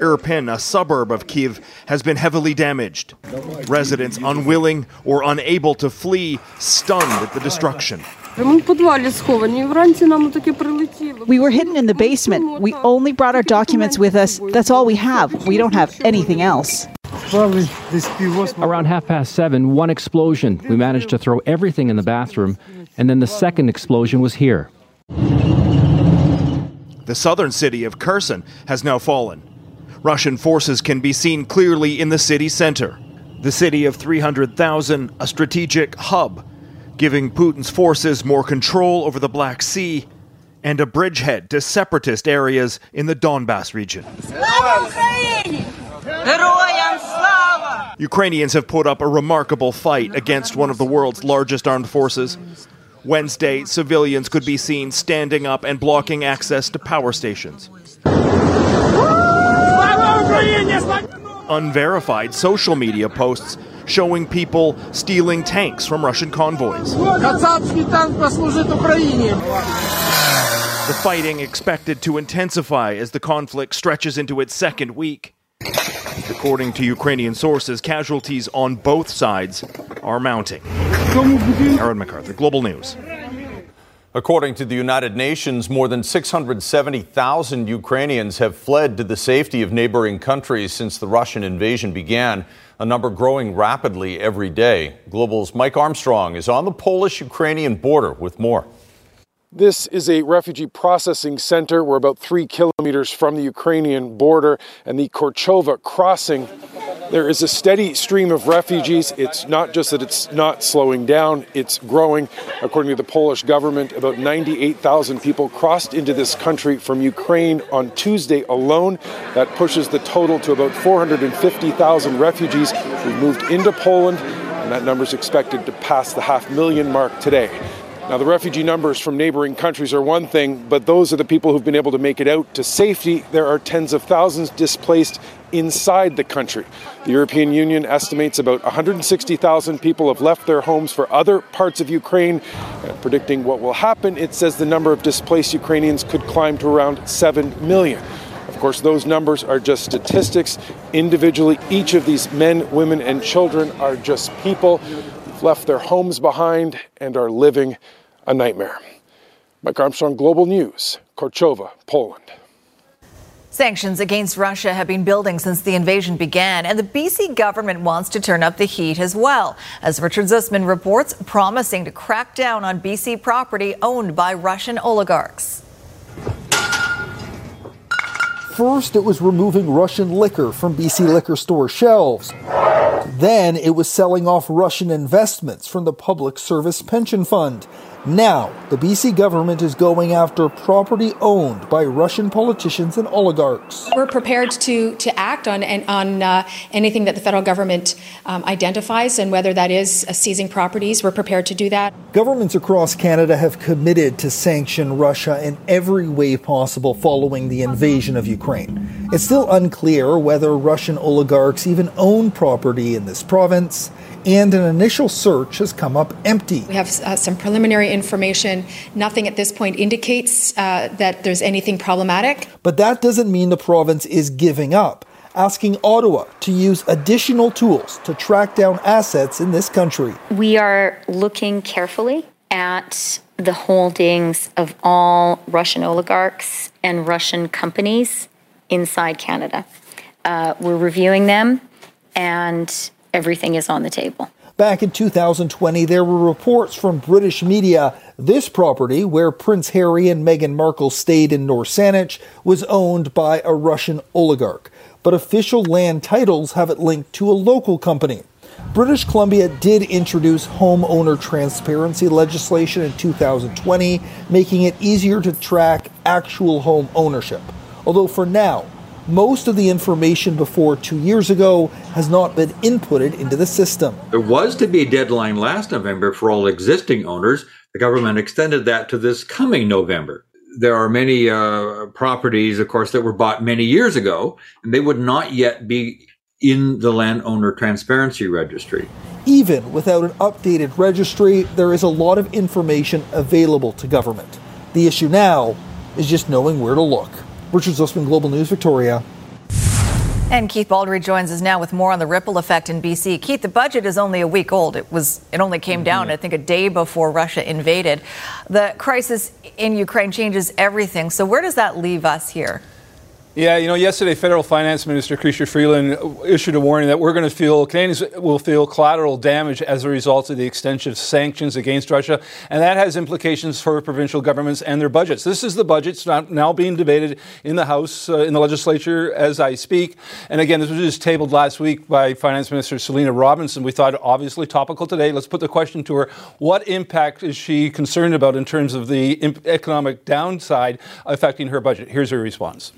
Irpin, 0.00 0.52
a 0.52 0.58
suburb 0.58 1.12
of 1.12 1.28
Kiev, 1.28 1.60
has 1.86 2.02
been 2.02 2.16
heavily 2.16 2.52
damaged. 2.52 3.14
Residents 3.68 4.18
unwilling 4.18 4.86
or 5.04 5.22
unable 5.22 5.76
to 5.76 5.88
flee, 5.88 6.40
stunned 6.58 7.04
at 7.04 7.32
the 7.32 7.38
destruction. 7.38 8.02
We 11.26 11.40
were 11.40 11.50
hidden 11.50 11.76
in 11.76 11.86
the 11.86 11.94
basement. 11.94 12.60
We 12.60 12.74
only 12.74 13.12
brought 13.12 13.34
our 13.34 13.42
documents 13.42 13.98
with 13.98 14.14
us. 14.14 14.40
That's 14.50 14.70
all 14.70 14.84
we 14.84 14.94
have. 14.96 15.46
We 15.46 15.56
don't 15.56 15.72
have 15.72 15.98
anything 16.04 16.42
else. 16.42 16.86
Around 17.32 18.84
half 18.84 19.06
past 19.06 19.32
seven, 19.32 19.70
one 19.70 19.88
explosion. 19.88 20.60
We 20.68 20.76
managed 20.76 21.08
to 21.10 21.18
throw 21.18 21.38
everything 21.46 21.88
in 21.88 21.96
the 21.96 22.02
bathroom, 22.02 22.58
and 22.98 23.08
then 23.08 23.20
the 23.20 23.26
second 23.26 23.70
explosion 23.70 24.20
was 24.20 24.34
here. 24.34 24.70
The 27.06 27.14
southern 27.14 27.52
city 27.52 27.84
of 27.84 27.98
Kherson 27.98 28.44
has 28.68 28.84
now 28.84 28.98
fallen. 28.98 29.42
Russian 30.02 30.36
forces 30.36 30.82
can 30.82 31.00
be 31.00 31.14
seen 31.14 31.46
clearly 31.46 31.98
in 31.98 32.10
the 32.10 32.18
city 32.18 32.50
center. 32.50 32.98
The 33.40 33.52
city 33.52 33.86
of 33.86 33.96
300,000, 33.96 35.10
a 35.20 35.26
strategic 35.26 35.94
hub 35.94 36.44
giving 36.96 37.30
Putin's 37.30 37.70
forces 37.70 38.24
more 38.24 38.42
control 38.42 39.04
over 39.04 39.18
the 39.18 39.28
Black 39.28 39.62
Sea 39.62 40.06
and 40.62 40.80
a 40.80 40.86
bridgehead 40.86 41.50
to 41.50 41.60
separatist 41.60 42.26
areas 42.26 42.80
in 42.92 43.06
the 43.06 43.14
Donbass 43.14 43.74
region. 43.74 44.04
Ukrainians 47.98 48.52
have 48.52 48.66
put 48.66 48.86
up 48.86 49.00
a 49.00 49.08
remarkable 49.08 49.72
fight 49.72 50.14
against 50.14 50.56
one 50.56 50.70
of 50.70 50.78
the 50.78 50.84
world's 50.84 51.24
largest 51.24 51.66
armed 51.66 51.88
forces. 51.88 52.36
Wednesday, 53.04 53.64
civilians 53.64 54.28
could 54.28 54.44
be 54.44 54.56
seen 54.56 54.90
standing 54.90 55.46
up 55.46 55.64
and 55.64 55.78
blocking 55.78 56.24
access 56.24 56.68
to 56.70 56.78
power 56.78 57.12
stations. 57.12 57.70
Unverified 61.48 62.34
social 62.34 62.74
media 62.74 63.08
posts 63.08 63.56
showing 63.86 64.26
people 64.26 64.76
stealing 64.92 65.42
tanks 65.42 65.86
from 65.86 66.04
Russian 66.04 66.30
convoys. 66.30 66.94
The 70.86 70.94
fighting 71.02 71.40
expected 71.40 72.00
to 72.02 72.18
intensify 72.18 72.94
as 72.94 73.10
the 73.10 73.20
conflict 73.20 73.74
stretches 73.74 74.18
into 74.18 74.40
its 74.40 74.54
second 74.54 74.94
week. 74.94 75.34
According 76.30 76.74
to 76.74 76.84
Ukrainian 76.84 77.34
sources, 77.34 77.80
casualties 77.80 78.48
on 78.48 78.76
both 78.76 79.08
sides 79.08 79.64
are 80.02 80.20
mounting. 80.20 80.62
Aaron 81.78 81.98
MacArthur, 81.98 82.32
Global 82.34 82.62
News. 82.62 82.96
According 84.16 84.54
to 84.54 84.64
the 84.64 84.74
United 84.74 85.14
Nations, 85.14 85.68
more 85.68 85.88
than 85.88 86.02
670,000 86.02 87.68
Ukrainians 87.68 88.38
have 88.38 88.56
fled 88.56 88.96
to 88.96 89.04
the 89.04 89.14
safety 89.14 89.60
of 89.60 89.72
neighboring 89.72 90.18
countries 90.18 90.72
since 90.72 90.96
the 90.96 91.06
Russian 91.06 91.44
invasion 91.44 91.92
began, 91.92 92.46
a 92.78 92.86
number 92.86 93.10
growing 93.10 93.54
rapidly 93.54 94.18
every 94.18 94.48
day. 94.48 94.96
Global's 95.10 95.54
Mike 95.54 95.76
Armstrong 95.76 96.34
is 96.34 96.48
on 96.48 96.64
the 96.64 96.72
Polish 96.72 97.20
Ukrainian 97.20 97.74
border 97.74 98.14
with 98.14 98.38
more. 98.38 98.64
This 99.52 99.86
is 99.88 100.08
a 100.08 100.22
refugee 100.22 100.66
processing 100.66 101.36
center. 101.36 101.84
We're 101.84 101.96
about 101.96 102.18
three 102.18 102.46
kilometers 102.46 103.10
from 103.10 103.36
the 103.36 103.42
Ukrainian 103.42 104.16
border 104.16 104.58
and 104.86 104.98
the 104.98 105.10
Korczowa 105.10 105.82
crossing. 105.82 106.48
There 107.10 107.28
is 107.28 107.40
a 107.40 107.46
steady 107.46 107.94
stream 107.94 108.32
of 108.32 108.48
refugees. 108.48 109.12
It's 109.16 109.46
not 109.46 109.72
just 109.72 109.92
that 109.92 110.02
it's 110.02 110.30
not 110.32 110.64
slowing 110.64 111.06
down, 111.06 111.46
it's 111.54 111.78
growing. 111.78 112.28
According 112.62 112.90
to 112.90 112.96
the 112.96 113.08
Polish 113.08 113.44
government, 113.44 113.92
about 113.92 114.18
98,000 114.18 115.20
people 115.20 115.48
crossed 115.48 115.94
into 115.94 116.12
this 116.12 116.34
country 116.34 116.78
from 116.78 117.00
Ukraine 117.00 117.62
on 117.70 117.92
Tuesday 117.92 118.42
alone. 118.48 118.98
That 119.34 119.48
pushes 119.54 119.88
the 119.88 120.00
total 120.00 120.40
to 120.40 120.52
about 120.52 120.72
450,000 120.72 122.18
refugees 122.18 122.72
who've 122.72 123.20
moved 123.20 123.42
into 123.52 123.70
Poland, 123.70 124.18
and 124.18 124.72
that 124.72 124.82
number 124.82 125.04
is 125.04 125.14
expected 125.14 125.64
to 125.66 125.72
pass 125.72 126.12
the 126.12 126.22
half 126.22 126.50
million 126.50 126.90
mark 126.90 127.20
today. 127.20 127.48
Now, 128.08 128.18
the 128.18 128.24
refugee 128.24 128.62
numbers 128.62 129.00
from 129.00 129.16
neighboring 129.16 129.56
countries 129.56 129.92
are 129.92 130.00
one 130.00 130.28
thing, 130.28 130.68
but 130.68 130.86
those 130.86 131.12
are 131.12 131.16
the 131.16 131.24
people 131.24 131.50
who've 131.50 131.64
been 131.64 131.74
able 131.74 131.90
to 131.90 131.98
make 131.98 132.20
it 132.20 132.28
out 132.28 132.54
to 132.54 132.62
safety. 132.62 133.24
There 133.32 133.48
are 133.48 133.58
tens 133.58 133.92
of 133.92 134.04
thousands 134.04 134.50
displaced 134.50 135.20
inside 135.50 136.14
the 136.14 136.22
country. 136.22 136.64
The 137.04 137.10
European 137.10 137.52
Union 137.52 137.84
estimates 137.84 138.38
about 138.38 138.62
160,000 138.62 139.80
people 139.80 140.06
have 140.06 140.20
left 140.20 140.46
their 140.46 140.60
homes 140.60 140.92
for 140.92 141.12
other 141.12 141.40
parts 141.40 141.80
of 141.80 141.90
Ukraine. 141.90 142.40
And 142.84 143.02
predicting 143.02 143.42
what 143.42 143.58
will 143.58 143.72
happen, 143.72 144.16
it 144.16 144.34
says 144.34 144.56
the 144.56 144.66
number 144.66 144.92
of 144.92 145.02
displaced 145.02 145.52
Ukrainians 145.52 146.04
could 146.04 146.22
climb 146.28 146.58
to 146.58 146.68
around 146.68 147.08
7 147.08 147.66
million. 147.66 148.00
Of 148.46 148.60
course, 148.60 148.80
those 148.80 149.04
numbers 149.04 149.42
are 149.42 149.58
just 149.58 149.84
statistics. 149.84 150.58
Individually, 150.92 151.58
each 151.70 151.94
of 151.94 152.06
these 152.06 152.30
men, 152.30 152.70
women, 152.70 153.02
and 153.02 153.20
children 153.20 153.72
are 153.80 153.96
just 153.96 154.30
people 154.44 154.80
left 155.42 155.66
their 155.66 155.78
homes 155.78 156.20
behind 156.20 156.78
and 156.98 157.16
are 157.16 157.30
living 157.30 157.76
a 158.26 158.34
nightmare. 158.34 158.78
Mike 159.62 159.78
Armstrong, 159.80 160.16
Global 160.16 160.46
News, 160.46 160.98
Korczowa, 161.16 161.70
Poland. 161.86 162.24
Sanctions 163.50 164.00
against 164.00 164.36
Russia 164.36 164.74
have 164.74 164.86
been 164.86 165.02
building 165.02 165.38
since 165.38 165.62
the 165.62 165.74
invasion 165.74 166.18
began, 166.18 166.66
and 166.66 166.78
the 166.78 166.82
BC 166.82 167.34
government 167.34 167.80
wants 167.80 168.10
to 168.10 168.20
turn 168.20 168.42
up 168.42 168.58
the 168.58 168.66
heat 168.66 168.98
as 168.98 169.16
well, 169.16 169.56
as 169.80 169.98
Richard 169.98 170.26
Zussman 170.26 170.66
reports, 170.66 171.14
promising 171.24 171.84
to 171.86 171.90
crack 171.90 172.34
down 172.34 172.64
on 172.64 172.80
BC 172.80 173.22
property 173.22 173.74
owned 173.80 174.14
by 174.14 174.34
Russian 174.34 174.78
oligarchs. 174.78 175.62
First, 178.56 178.94
it 178.94 179.04
was 179.04 179.22
removing 179.22 179.70
Russian 179.70 180.12
liquor 180.12 180.52
from 180.52 180.74
BC 180.76 181.08
liquor 181.08 181.36
store 181.36 181.68
shelves. 181.68 182.32
Then, 183.06 183.56
it 183.56 183.70
was 183.70 183.88
selling 183.88 184.26
off 184.26 184.46
Russian 184.48 184.90
investments 184.90 185.66
from 185.66 185.84
the 185.84 185.92
Public 185.92 186.38
Service 186.38 186.82
Pension 186.82 187.24
Fund. 187.24 187.66
Now, 188.06 188.52
the 188.70 188.76
BC 188.76 189.16
government 189.16 189.62
is 189.62 189.74
going 189.74 190.12
after 190.12 190.48
property 190.48 191.12
owned 191.20 191.68
by 191.68 191.84
Russian 191.84 192.30
politicians 192.30 192.96
and 192.96 193.08
oligarchs. 193.08 193.90
We're 193.96 194.06
prepared 194.06 194.52
to, 194.52 194.94
to 194.94 195.18
act 195.18 195.48
on, 195.48 195.64
on 195.64 196.22
uh, 196.22 196.48
anything 196.70 197.06
that 197.06 197.16
the 197.16 197.20
federal 197.20 197.42
government 197.42 197.96
um, 198.24 198.44
identifies, 198.44 199.18
and 199.18 199.32
whether 199.32 199.52
that 199.52 199.72
is 199.72 200.06
uh, 200.08 200.12
seizing 200.12 200.48
properties, 200.48 201.02
we're 201.02 201.10
prepared 201.10 201.46
to 201.46 201.54
do 201.56 201.68
that. 201.70 201.92
Governments 202.12 202.54
across 202.54 202.94
Canada 202.94 203.36
have 203.36 203.58
committed 203.58 204.18
to 204.18 204.30
sanction 204.30 204.98
Russia 204.98 205.44
in 205.44 205.58
every 205.66 206.06
way 206.06 206.36
possible 206.36 206.94
following 206.94 207.48
the 207.48 207.62
invasion 207.62 208.16
of 208.16 208.24
Ukraine. 208.24 209.08
It's 209.12 209.24
still 209.24 209.50
unclear 209.50 210.16
whether 210.16 210.56
Russian 210.56 210.96
oligarchs 210.96 211.66
even 211.66 211.90
own 211.96 212.30
property 212.30 212.94
in 212.94 213.04
this 213.06 213.24
province 213.24 213.90
and 214.26 214.52
an 214.54 214.64
initial 214.64 215.08
search 215.08 215.58
has 215.58 215.72
come 215.72 215.96
up 215.96 216.12
empty. 216.24 216.62
We 216.62 216.74
have 216.74 216.88
uh, 217.00 217.14
some 217.14 217.36
preliminary 217.36 217.92
information. 218.00 218.54
Nothing 218.94 219.24
at 219.30 219.34
this 219.40 219.50
point 219.60 219.74
indicates 219.86 220.32
uh, 220.56 220.88
that 221.02 221.14
there's 221.24 221.42
anything 221.52 221.76
problematic. 221.88 222.36
But 222.62 222.76
that 222.84 222.96
doesn't 223.06 223.30
mean 223.36 223.48
the 223.58 223.62
province 223.70 224.04
is 224.20 224.26
giving 224.30 224.72
up. 224.88 224.98
asking 225.36 225.76
Ottawa 225.84 226.24
to 226.40 226.50
use 226.50 226.82
additional 226.88 227.50
tools 227.50 228.00
to 228.04 228.14
track 228.14 228.56
down 228.56 228.80
assets 228.84 229.40
in 229.40 229.52
this 229.52 229.68
country. 229.68 230.14
We 230.30 230.56
are 230.56 230.98
looking 231.06 231.62
carefully 231.62 232.24
at 232.50 233.20
the 233.36 233.52
holdings 233.52 234.50
of 234.56 234.74
all 234.82 235.42
Russian 235.46 235.82
oligarchs 235.84 236.72
and 236.82 237.06
Russian 237.06 237.48
companies 237.48 238.28
inside 238.70 239.18
Canada. 239.18 239.66
Uh, 240.24 240.54
we're 240.58 240.76
reviewing 240.76 241.26
them, 241.26 241.60
and 242.14 242.90
everything 243.12 243.54
is 243.54 243.68
on 243.68 243.82
the 243.82 243.90
table. 243.90 244.30
Back 244.56 244.82
in 244.82 244.90
2020, 244.90 245.84
there 245.84 246.02
were 246.02 246.16
reports 246.16 246.74
from 246.74 246.96
British 246.96 247.42
media 247.42 247.92
this 248.18 248.48
property, 248.48 249.04
where 249.04 249.30
Prince 249.30 249.68
Harry 249.70 250.08
and 250.08 250.26
Meghan 250.26 250.54
Markle 250.54 250.88
stayed 250.88 251.30
in 251.30 251.44
North 251.44 251.68
Saanich, 251.68 252.18
was 252.42 252.64
owned 252.64 253.12
by 253.12 253.42
a 253.44 253.52
Russian 253.52 254.00
oligarch. 254.14 254.70
But 255.02 255.12
official 255.12 255.62
land 255.62 256.02
titles 256.02 256.52
have 256.52 256.70
it 256.70 256.78
linked 256.78 257.12
to 257.14 257.30
a 257.30 257.32
local 257.32 257.76
company. 257.76 258.22
British 258.72 259.04
Columbia 259.04 259.50
did 259.50 259.82
introduce 259.82 260.46
homeowner 260.46 261.20
transparency 261.20 262.08
legislation 262.08 262.80
in 262.80 262.94
2020, 262.94 264.00
making 264.30 264.62
it 264.62 264.74
easier 264.80 265.20
to 265.20 265.32
track 265.34 265.90
actual 266.06 266.62
home 266.62 266.88
ownership. 266.94 267.42
Although 267.84 268.08
for 268.08 268.24
now, 268.24 268.64
most 269.08 269.46
of 269.46 269.56
the 269.56 269.68
information 269.68 270.36
before 270.36 270.76
two 270.76 270.98
years 270.98 271.30
ago 271.30 271.68
has 271.94 272.08
not 272.08 272.34
been 272.34 272.50
inputted 272.62 273.18
into 273.20 273.36
the 273.36 273.46
system. 273.46 273.96
There 274.10 274.20
was 274.20 274.56
to 274.56 274.66
be 274.66 274.80
a 274.80 274.90
deadline 274.90 275.36
last 275.36 275.70
November 275.70 276.12
for 276.12 276.30
all 276.30 276.46
existing 276.46 277.06
owners. 277.06 277.44
The 277.72 277.78
government 277.78 278.18
extended 278.18 278.64
that 278.64 278.88
to 278.88 278.98
this 278.98 279.22
coming 279.22 279.68
November. 279.68 280.26
There 280.58 280.74
are 280.74 280.88
many 280.88 281.28
uh, 281.28 281.86
properties, 281.94 282.58
of 282.58 282.68
course, 282.68 282.92
that 282.92 283.02
were 283.02 283.12
bought 283.12 283.42
many 283.42 283.64
years 283.64 283.94
ago, 283.94 284.38
and 284.64 284.72
they 284.72 284.80
would 284.80 284.98
not 284.98 285.32
yet 285.32 285.68
be 285.68 286.08
in 286.40 286.80
the 286.80 286.92
landowner 286.92 287.52
transparency 287.52 288.26
registry. 288.26 288.88
Even 289.26 289.72
without 289.72 290.04
an 290.04 290.10
updated 290.12 290.76
registry, 290.78 291.42
there 291.42 291.72
is 291.72 291.82
a 291.82 291.88
lot 291.88 292.18
of 292.18 292.32
information 292.32 293.04
available 293.12 293.72
to 293.72 293.86
government. 293.86 294.38
The 294.72 294.86
issue 294.86 295.08
now 295.08 295.56
is 295.96 296.08
just 296.08 296.28
knowing 296.28 296.60
where 296.60 296.74
to 296.74 296.82
look. 296.82 297.10
Richard 297.52 297.74
Zussman, 297.74 298.04
Global 298.06 298.28
News, 298.28 298.48
Victoria. 298.48 299.02
And 300.28 300.48
Keith 300.48 300.68
Baldrey 300.68 301.00
joins 301.02 301.30
us 301.30 301.40
now 301.40 301.60
with 301.60 301.72
more 301.72 301.92
on 301.92 302.00
the 302.00 302.06
ripple 302.06 302.36
effect 302.36 302.68
in 302.68 302.82
BC. 302.82 303.22
Keith, 303.22 303.42
the 303.42 303.48
budget 303.48 303.86
is 303.86 303.96
only 303.96 304.20
a 304.20 304.26
week 304.26 304.50
old. 304.52 304.74
It 304.74 304.90
was 304.90 305.24
it 305.32 305.40
only 305.40 305.60
came 305.60 305.84
down, 305.84 306.06
mm-hmm. 306.06 306.14
I 306.14 306.16
think, 306.16 306.32
a 306.34 306.38
day 306.38 306.68
before 306.68 307.12
Russia 307.12 307.48
invaded. 307.48 308.02
The 308.50 308.74
crisis 308.76 309.30
in 309.56 309.76
Ukraine 309.76 310.10
changes 310.10 310.52
everything. 310.58 311.10
So 311.10 311.24
where 311.24 311.42
does 311.42 311.54
that 311.54 311.78
leave 311.78 312.04
us 312.04 312.30
here? 312.30 312.60
Yeah, 313.36 313.58
you 313.58 313.66
know, 313.66 313.74
yesterday, 313.74 314.14
Federal 314.14 314.42
Finance 314.42 314.86
Minister 314.86 315.14
Chrystia 315.14 315.46
Freeland 315.46 315.98
issued 316.24 316.54
a 316.54 316.60
warning 316.60 316.88
that 316.88 316.98
we're 316.98 317.12
going 317.12 317.28
to 317.28 317.36
feel, 317.36 317.66
Canadians 317.66 318.02
will 318.16 318.38
feel 318.38 318.66
collateral 318.66 319.18
damage 319.18 319.60
as 319.60 319.84
a 319.84 319.90
result 319.90 320.30
of 320.30 320.38
the 320.38 320.46
extension 320.46 320.90
of 320.90 320.96
sanctions 320.96 321.54
against 321.54 321.90
Russia. 321.90 322.18
And 322.48 322.62
that 322.62 322.78
has 322.78 322.96
implications 322.96 323.60
for 323.60 323.78
provincial 323.82 324.22
governments 324.22 324.62
and 324.62 324.80
their 324.80 324.88
budgets. 324.88 325.22
This 325.22 325.44
is 325.44 325.54
the 325.54 325.66
budget 325.66 326.02
now 326.30 326.54
being 326.54 326.76
debated 326.76 327.18
in 327.44 327.56
the 327.56 327.66
House, 327.66 328.08
uh, 328.08 328.20
in 328.20 328.32
the 328.32 328.40
legislature 328.40 329.12
as 329.12 329.38
I 329.38 329.54
speak. 329.54 329.96
And 330.30 330.40
again, 330.40 330.60
this 330.60 330.70
was 330.70 330.78
just 330.78 331.02
tabled 331.02 331.30
last 331.30 331.60
week 331.60 331.86
by 331.86 332.14
Finance 332.14 332.50
Minister 332.50 332.78
Selina 332.78 333.12
Robinson. 333.12 333.62
We 333.62 333.70
thought 333.70 334.00
obviously 334.00 334.46
topical 334.46 334.86
today. 334.86 335.12
Let's 335.12 335.28
put 335.28 335.40
the 335.40 335.48
question 335.48 335.84
to 335.84 335.94
her 335.96 336.10
what 336.38 336.66
impact 336.66 337.22
is 337.22 337.36
she 337.36 337.68
concerned 337.68 338.14
about 338.14 338.34
in 338.34 338.46
terms 338.46 338.72
of 338.72 338.88
the 338.88 339.22
economic 339.44 340.06
downside 340.06 340.78
affecting 341.04 341.48
her 341.48 341.60
budget? 341.60 341.90
Here's 341.90 342.08
her 342.08 342.18
response. 342.18 342.72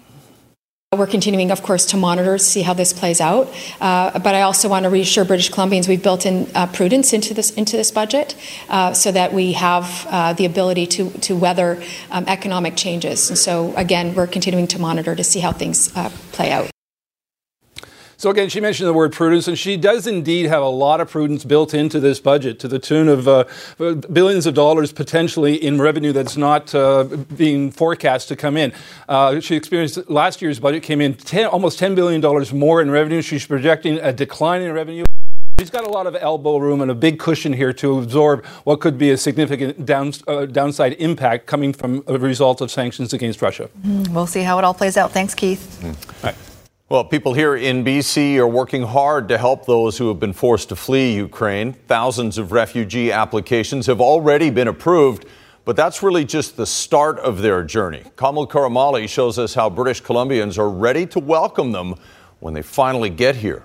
We're 0.96 1.06
continuing, 1.06 1.50
of 1.50 1.62
course, 1.62 1.84
to 1.86 1.98
monitor, 1.98 2.38
see 2.38 2.62
how 2.62 2.72
this 2.72 2.94
plays 2.94 3.20
out. 3.20 3.52
Uh, 3.78 4.18
but 4.18 4.34
I 4.34 4.40
also 4.40 4.70
want 4.70 4.84
to 4.84 4.88
reassure 4.88 5.22
British 5.22 5.50
Columbians 5.50 5.86
we've 5.86 6.02
built 6.02 6.24
in 6.24 6.50
uh, 6.54 6.66
prudence 6.66 7.12
into 7.12 7.34
this 7.34 7.50
into 7.50 7.76
this 7.76 7.90
budget, 7.90 8.34
uh, 8.70 8.94
so 8.94 9.12
that 9.12 9.34
we 9.34 9.52
have 9.52 10.06
uh, 10.08 10.32
the 10.32 10.46
ability 10.46 10.86
to 10.86 11.10
to 11.10 11.36
weather 11.36 11.82
um, 12.10 12.24
economic 12.26 12.74
changes. 12.74 13.28
And 13.28 13.38
so, 13.38 13.76
again, 13.76 14.14
we're 14.14 14.26
continuing 14.26 14.66
to 14.68 14.78
monitor 14.78 15.14
to 15.14 15.22
see 15.22 15.40
how 15.40 15.52
things 15.52 15.94
uh, 15.94 16.08
play 16.32 16.50
out. 16.50 16.70
So 18.18 18.30
again, 18.30 18.48
she 18.48 18.60
mentioned 18.60 18.88
the 18.88 18.92
word 18.92 19.12
prudence, 19.12 19.46
and 19.46 19.56
she 19.56 19.76
does 19.76 20.08
indeed 20.08 20.46
have 20.46 20.60
a 20.60 20.68
lot 20.68 21.00
of 21.00 21.08
prudence 21.08 21.44
built 21.44 21.72
into 21.72 22.00
this 22.00 22.18
budget, 22.18 22.58
to 22.58 22.66
the 22.66 22.80
tune 22.80 23.06
of 23.06 23.28
uh, 23.28 23.44
billions 23.78 24.44
of 24.44 24.54
dollars 24.54 24.90
potentially 24.90 25.54
in 25.54 25.80
revenue 25.80 26.12
that's 26.12 26.36
not 26.36 26.74
uh, 26.74 27.04
being 27.36 27.70
forecast 27.70 28.26
to 28.26 28.34
come 28.34 28.56
in. 28.56 28.72
Uh, 29.08 29.38
she 29.38 29.54
experienced 29.54 30.10
last 30.10 30.42
year's 30.42 30.58
budget 30.58 30.82
came 30.82 31.00
in 31.00 31.14
10, 31.14 31.46
almost 31.46 31.78
ten 31.78 31.94
billion 31.94 32.20
dollars 32.20 32.52
more 32.52 32.82
in 32.82 32.90
revenue. 32.90 33.22
She's 33.22 33.46
projecting 33.46 33.98
a 33.98 34.12
decline 34.12 34.62
in 34.62 34.72
revenue. 34.72 35.04
She's 35.60 35.70
got 35.70 35.84
a 35.84 35.90
lot 35.90 36.08
of 36.08 36.16
elbow 36.16 36.56
room 36.56 36.80
and 36.80 36.90
a 36.90 36.96
big 36.96 37.20
cushion 37.20 37.52
here 37.52 37.72
to 37.74 38.00
absorb 38.00 38.44
what 38.64 38.80
could 38.80 38.98
be 38.98 39.10
a 39.10 39.16
significant 39.16 39.86
down, 39.86 40.12
uh, 40.26 40.46
downside 40.46 40.94
impact 40.94 41.46
coming 41.46 41.72
from 41.72 42.02
a 42.08 42.18
result 42.18 42.60
of 42.62 42.72
sanctions 42.72 43.12
against 43.12 43.40
Russia. 43.42 43.70
Mm, 43.86 44.08
we'll 44.08 44.26
see 44.26 44.42
how 44.42 44.58
it 44.58 44.64
all 44.64 44.74
plays 44.74 44.96
out. 44.96 45.12
Thanks, 45.12 45.36
Keith. 45.36 45.78
Mm. 45.82 46.34
Well, 46.90 47.04
people 47.04 47.34
here 47.34 47.54
in 47.54 47.84
BC 47.84 48.38
are 48.38 48.48
working 48.48 48.82
hard 48.82 49.28
to 49.28 49.36
help 49.36 49.66
those 49.66 49.98
who 49.98 50.08
have 50.08 50.18
been 50.18 50.32
forced 50.32 50.70
to 50.70 50.76
flee 50.76 51.14
Ukraine. 51.14 51.74
Thousands 51.86 52.38
of 52.38 52.50
refugee 52.50 53.12
applications 53.12 53.84
have 53.88 54.00
already 54.00 54.48
been 54.48 54.68
approved, 54.68 55.26
but 55.66 55.76
that's 55.76 56.02
really 56.02 56.24
just 56.24 56.56
the 56.56 56.64
start 56.64 57.18
of 57.18 57.42
their 57.42 57.62
journey. 57.62 58.04
Kamal 58.16 58.48
Karamali 58.48 59.06
shows 59.06 59.38
us 59.38 59.52
how 59.52 59.68
British 59.68 60.02
Columbians 60.02 60.56
are 60.56 60.70
ready 60.70 61.04
to 61.08 61.20
welcome 61.20 61.72
them 61.72 61.94
when 62.40 62.54
they 62.54 62.62
finally 62.62 63.10
get 63.10 63.36
here. 63.36 63.64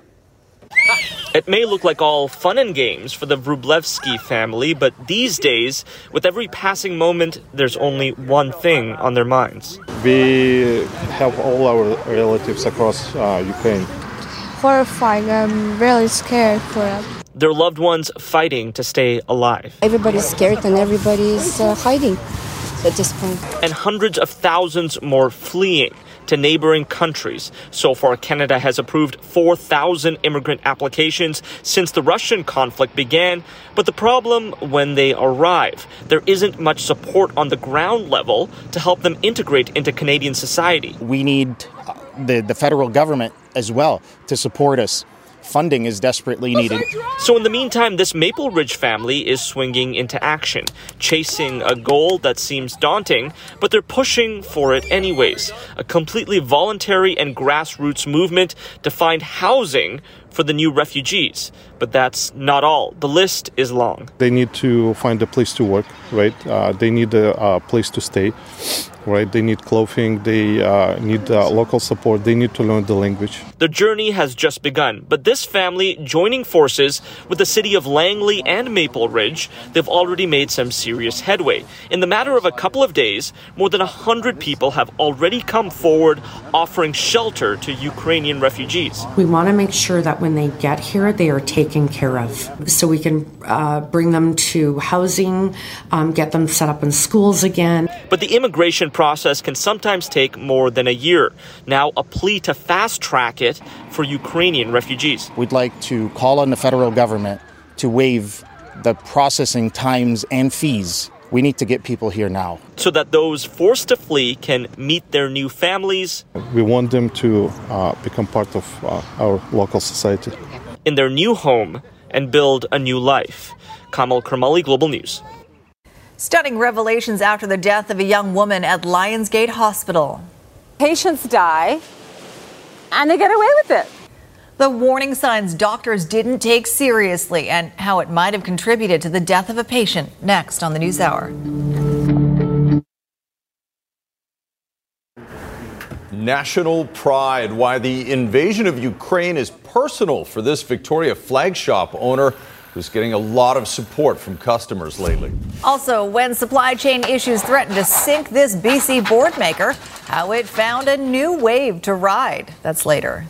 It 1.33 1.47
may 1.47 1.65
look 1.65 1.83
like 1.83 1.99
all 1.99 2.27
fun 2.27 2.59
and 2.59 2.75
games 2.75 3.11
for 3.11 3.25
the 3.25 3.35
Vrublevsky 3.35 4.19
family, 4.19 4.75
but 4.75 4.93
these 5.07 5.39
days, 5.39 5.83
with 6.11 6.27
every 6.27 6.47
passing 6.47 6.95
moment, 6.95 7.41
there's 7.51 7.75
only 7.77 8.11
one 8.11 8.51
thing 8.51 8.93
on 8.97 9.15
their 9.15 9.25
minds. 9.25 9.79
We 10.03 10.85
help 11.17 11.35
all 11.39 11.65
our 11.65 11.97
relatives 12.05 12.65
across 12.65 13.15
uh, 13.15 13.43
Ukraine. 13.47 13.81
Horrifying. 14.61 15.31
I'm 15.31 15.79
really 15.79 16.07
scared 16.07 16.61
for 16.61 16.81
them. 16.81 17.03
Their 17.33 17.51
loved 17.51 17.79
ones 17.79 18.11
fighting 18.19 18.71
to 18.73 18.83
stay 18.83 19.19
alive. 19.27 19.75
Everybody's 19.81 20.25
scared 20.25 20.63
and 20.63 20.77
everybody's 20.77 21.59
uh, 21.59 21.73
hiding 21.73 22.15
at 22.85 22.93
this 22.93 23.11
point. 23.13 23.41
And 23.63 23.73
hundreds 23.73 24.19
of 24.19 24.29
thousands 24.29 25.01
more 25.01 25.31
fleeing 25.31 25.95
to 26.27 26.37
neighboring 26.37 26.85
countries. 26.85 27.51
So 27.71 27.93
far, 27.93 28.17
Canada 28.17 28.59
has 28.59 28.79
approved 28.79 29.17
4,000 29.21 30.17
immigrant 30.23 30.61
applications 30.65 31.41
since 31.61 31.91
the 31.91 32.01
Russian 32.01 32.43
conflict 32.43 32.95
began. 32.95 33.43
But 33.75 33.85
the 33.85 33.91
problem 33.91 34.51
when 34.59 34.95
they 34.95 35.13
arrive, 35.13 35.87
there 36.07 36.21
isn't 36.25 36.59
much 36.59 36.81
support 36.81 37.31
on 37.37 37.49
the 37.49 37.57
ground 37.57 38.09
level 38.09 38.49
to 38.71 38.79
help 38.79 39.01
them 39.01 39.17
integrate 39.21 39.69
into 39.75 39.91
Canadian 39.91 40.33
society. 40.33 40.95
We 40.99 41.23
need 41.23 41.65
uh, 41.87 41.93
the, 42.17 42.41
the 42.41 42.55
federal 42.55 42.89
government 42.89 43.33
as 43.55 43.71
well 43.71 44.01
to 44.27 44.37
support 44.37 44.79
us 44.79 45.05
funding 45.43 45.85
is 45.85 45.99
desperately 45.99 46.55
needed. 46.55 46.81
So, 47.19 47.37
in 47.37 47.43
the 47.43 47.49
meantime, 47.49 47.97
this 47.97 48.13
Maple 48.13 48.49
Ridge 48.49 48.75
family 48.75 49.27
is 49.27 49.41
swinging 49.41 49.95
into 49.95 50.21
action, 50.23 50.65
chasing 50.99 51.61
a 51.61 51.75
goal 51.75 52.17
that 52.19 52.39
seems 52.39 52.75
daunting, 52.75 53.33
but 53.59 53.71
they're 53.71 53.81
pushing 53.81 54.41
for 54.41 54.73
it 54.73 54.89
anyways. 54.91 55.51
A 55.77 55.83
completely 55.83 56.39
voluntary 56.39 57.17
and 57.17 57.35
grassroots 57.35 58.05
movement 58.05 58.55
to 58.83 58.89
find 58.89 59.21
housing 59.21 60.01
for 60.29 60.43
the 60.43 60.53
new 60.53 60.71
refugees. 60.71 61.51
But 61.83 61.91
that's 61.91 62.33
not 62.33 62.63
all. 62.63 62.93
The 63.01 63.09
list 63.09 63.49
is 63.57 63.69
long. 63.69 64.07
They 64.17 64.29
need 64.29 64.53
to 64.53 64.93
find 64.93 65.21
a 65.21 65.27
place 65.27 65.51
to 65.55 65.65
work, 65.65 65.85
right? 66.13 66.33
Uh, 66.47 66.71
they 66.71 66.89
need 66.89 67.13
a, 67.13 67.37
a 67.37 67.59
place 67.59 67.89
to 67.89 67.99
stay 67.99 68.31
right? 69.05 69.31
They 69.31 69.41
need 69.41 69.61
clothing, 69.61 70.23
they 70.23 70.63
uh, 70.63 70.99
need 70.99 71.29
uh, 71.29 71.49
local 71.49 71.79
support, 71.79 72.23
they 72.23 72.35
need 72.35 72.53
to 72.55 72.63
learn 72.63 72.85
the 72.85 72.93
language. 72.93 73.41
The 73.59 73.67
journey 73.67 74.11
has 74.11 74.35
just 74.35 74.61
begun, 74.61 75.05
but 75.07 75.23
this 75.23 75.45
family 75.45 75.97
joining 76.03 76.43
forces 76.43 77.01
with 77.27 77.37
the 77.37 77.45
city 77.45 77.75
of 77.75 77.85
Langley 77.85 78.43
and 78.45 78.73
Maple 78.73 79.09
Ridge, 79.09 79.49
they've 79.73 79.87
already 79.87 80.25
made 80.25 80.51
some 80.51 80.71
serious 80.71 81.21
headway. 81.21 81.65
In 81.89 81.99
the 81.99 82.07
matter 82.07 82.37
of 82.37 82.45
a 82.45 82.51
couple 82.51 82.83
of 82.83 82.93
days, 82.93 83.33
more 83.55 83.69
than 83.69 83.79
100 83.79 84.39
people 84.39 84.71
have 84.71 84.89
already 84.99 85.41
come 85.41 85.69
forward 85.69 86.21
offering 86.53 86.93
shelter 86.93 87.57
to 87.57 87.73
Ukrainian 87.73 88.39
refugees. 88.39 89.05
We 89.17 89.25
want 89.25 89.47
to 89.47 89.53
make 89.53 89.73
sure 89.73 90.01
that 90.01 90.21
when 90.21 90.35
they 90.35 90.49
get 90.59 90.79
here, 90.79 91.11
they 91.11 91.29
are 91.29 91.39
taken 91.39 91.72
care 91.87 92.19
of. 92.19 92.31
So 92.69 92.87
we 92.87 92.99
can 92.99 93.25
uh, 93.45 93.81
bring 93.81 94.11
them 94.11 94.35
to 94.53 94.79
housing, 94.79 95.55
um, 95.91 96.11
get 96.13 96.31
them 96.31 96.47
set 96.47 96.69
up 96.69 96.83
in 96.83 96.91
schools 96.91 97.43
again. 97.43 97.89
But 98.09 98.19
the 98.19 98.35
immigration 98.35 98.91
process 98.91 99.41
can 99.41 99.55
sometimes 99.55 100.07
take 100.07 100.37
more 100.37 100.71
than 100.71 100.87
a 100.87 100.91
year. 101.09 101.33
Now, 101.67 101.91
a 101.97 102.03
plea 102.03 102.39
to 102.41 102.53
fast 102.53 103.01
track 103.01 103.41
it 103.41 103.61
for 103.89 104.03
Ukrainian 104.03 104.71
refugees. 104.71 105.31
We'd 105.37 105.51
like 105.51 105.73
to 105.81 106.09
call 106.09 106.39
on 106.39 106.49
the 106.49 106.55
federal 106.55 106.91
government 106.91 107.41
to 107.77 107.89
waive 107.89 108.43
the 108.83 108.93
processing 108.93 109.71
times 109.71 110.25
and 110.31 110.53
fees 110.53 111.11
We 111.33 111.41
need 111.41 111.57
to 111.57 111.65
get 111.65 111.81
people 111.81 112.11
here 112.11 112.29
now. 112.29 112.59
So 112.77 112.91
that 112.91 113.11
those 113.11 113.43
forced 113.43 113.87
to 113.87 113.97
flee 113.97 114.35
can 114.35 114.67
meet 114.77 115.03
their 115.11 115.29
new 115.29 115.49
families. 115.49 116.25
We 116.53 116.61
want 116.61 116.91
them 116.91 117.09
to 117.09 117.51
uh, 117.69 117.95
become 118.03 118.27
part 118.27 118.55
of 118.55 118.63
uh, 118.83 119.01
our 119.17 119.41
local 119.51 119.79
society. 119.79 120.31
In 120.85 120.95
their 120.95 121.09
new 121.09 121.33
home 121.33 121.81
and 122.11 122.29
build 122.29 122.65
a 122.71 122.77
new 122.77 122.99
life. 122.99 123.53
Kamal 123.91 124.21
Karamali, 124.21 124.63
Global 124.63 124.89
News. 124.89 125.21
Stunning 126.17 126.57
revelations 126.57 127.21
after 127.21 127.47
the 127.47 127.57
death 127.57 127.89
of 127.89 127.99
a 127.99 128.03
young 128.03 128.33
woman 128.33 128.63
at 128.63 128.81
Lionsgate 128.83 129.49
Hospital. 129.49 130.21
Patients 130.79 131.23
die 131.23 131.79
and 132.91 133.09
they 133.09 133.17
get 133.17 133.33
away 133.33 133.47
with 133.63 133.71
it. 133.71 133.87
The 134.57 134.69
warning 134.69 135.15
signs 135.15 135.53
doctors 135.53 136.05
didn't 136.05 136.39
take 136.39 136.67
seriously 136.67 137.49
and 137.49 137.71
how 137.77 137.99
it 137.99 138.09
might 138.09 138.33
have 138.33 138.43
contributed 138.43 139.01
to 139.01 139.09
the 139.09 139.19
death 139.19 139.49
of 139.49 139.57
a 139.57 139.63
patient 139.63 140.09
next 140.21 140.63
on 140.63 140.73
the 140.73 140.79
News 140.79 140.99
Hour. 140.99 141.31
National 146.11 146.85
pride. 146.87 147.51
Why 147.51 147.79
the 147.79 148.11
invasion 148.11 148.67
of 148.67 148.77
Ukraine 148.77 149.35
is 149.35 149.49
personal 149.73 150.23
for 150.23 150.43
this 150.43 150.61
Victoria 150.61 151.15
flag 151.15 151.55
shop 151.55 151.95
owner 151.95 152.35
who's 152.75 152.89
getting 152.89 153.13
a 153.13 153.17
lot 153.17 153.57
of 153.57 153.67
support 153.67 154.19
from 154.19 154.37
customers 154.37 154.99
lately. 154.99 155.31
Also, 155.63 156.05
when 156.05 156.35
supply 156.35 156.75
chain 156.75 157.03
issues 157.05 157.41
threatened 157.41 157.75
to 157.75 157.83
sink 157.83 158.29
this 158.29 158.55
BC 158.55 159.07
board 159.09 159.35
maker, 159.39 159.73
how 160.05 160.31
it 160.31 160.47
found 160.47 160.87
a 160.87 160.95
new 160.95 161.33
wave 161.33 161.81
to 161.81 161.95
ride. 161.95 162.53
That's 162.61 162.85
later. 162.85 163.25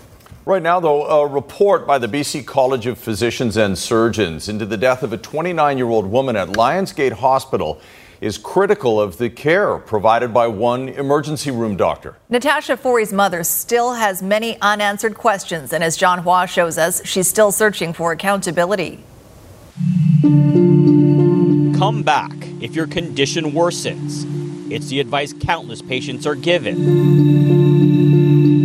Right 0.45 0.61
now, 0.61 0.81
though, 0.81 1.05
a 1.05 1.25
report 1.25 1.87
by 1.87 1.97
the 1.97 2.07
BC 2.07 2.45
College 2.45 2.87
of 2.87 2.97
Physicians 2.97 3.55
and 3.55 3.77
Surgeons 3.77 4.49
into 4.49 4.65
the 4.65 4.75
death 4.75 5.01
of 5.01 5.13
a 5.13 5.17
29 5.17 5.77
year 5.77 5.87
old 5.87 6.05
woman 6.05 6.35
at 6.35 6.49
Lionsgate 6.49 7.13
Hospital 7.13 7.79
is 8.23 8.37
critical 8.37 9.01
of 9.01 9.17
the 9.17 9.29
care 9.29 9.77
provided 9.77 10.33
by 10.33 10.47
one 10.47 10.87
emergency 10.87 11.51
room 11.51 11.75
doctor. 11.75 12.15
Natasha 12.29 12.77
Forey's 12.77 13.11
mother 13.11 13.43
still 13.43 13.95
has 13.95 14.23
many 14.23 14.57
unanswered 14.61 15.15
questions, 15.15 15.73
and 15.73 15.83
as 15.83 15.97
John 15.97 16.19
Hua 16.19 16.45
shows 16.45 16.77
us, 16.77 17.05
she's 17.05 17.27
still 17.27 17.51
searching 17.51 17.91
for 17.91 18.13
accountability. 18.13 19.03
Come 21.77 22.01
back 22.03 22.31
if 22.61 22.73
your 22.77 22.87
condition 22.87 23.51
worsens. 23.51 24.23
It's 24.71 24.87
the 24.87 25.01
advice 25.01 25.33
countless 25.33 25.81
patients 25.81 26.25
are 26.25 26.35
given 26.35 26.77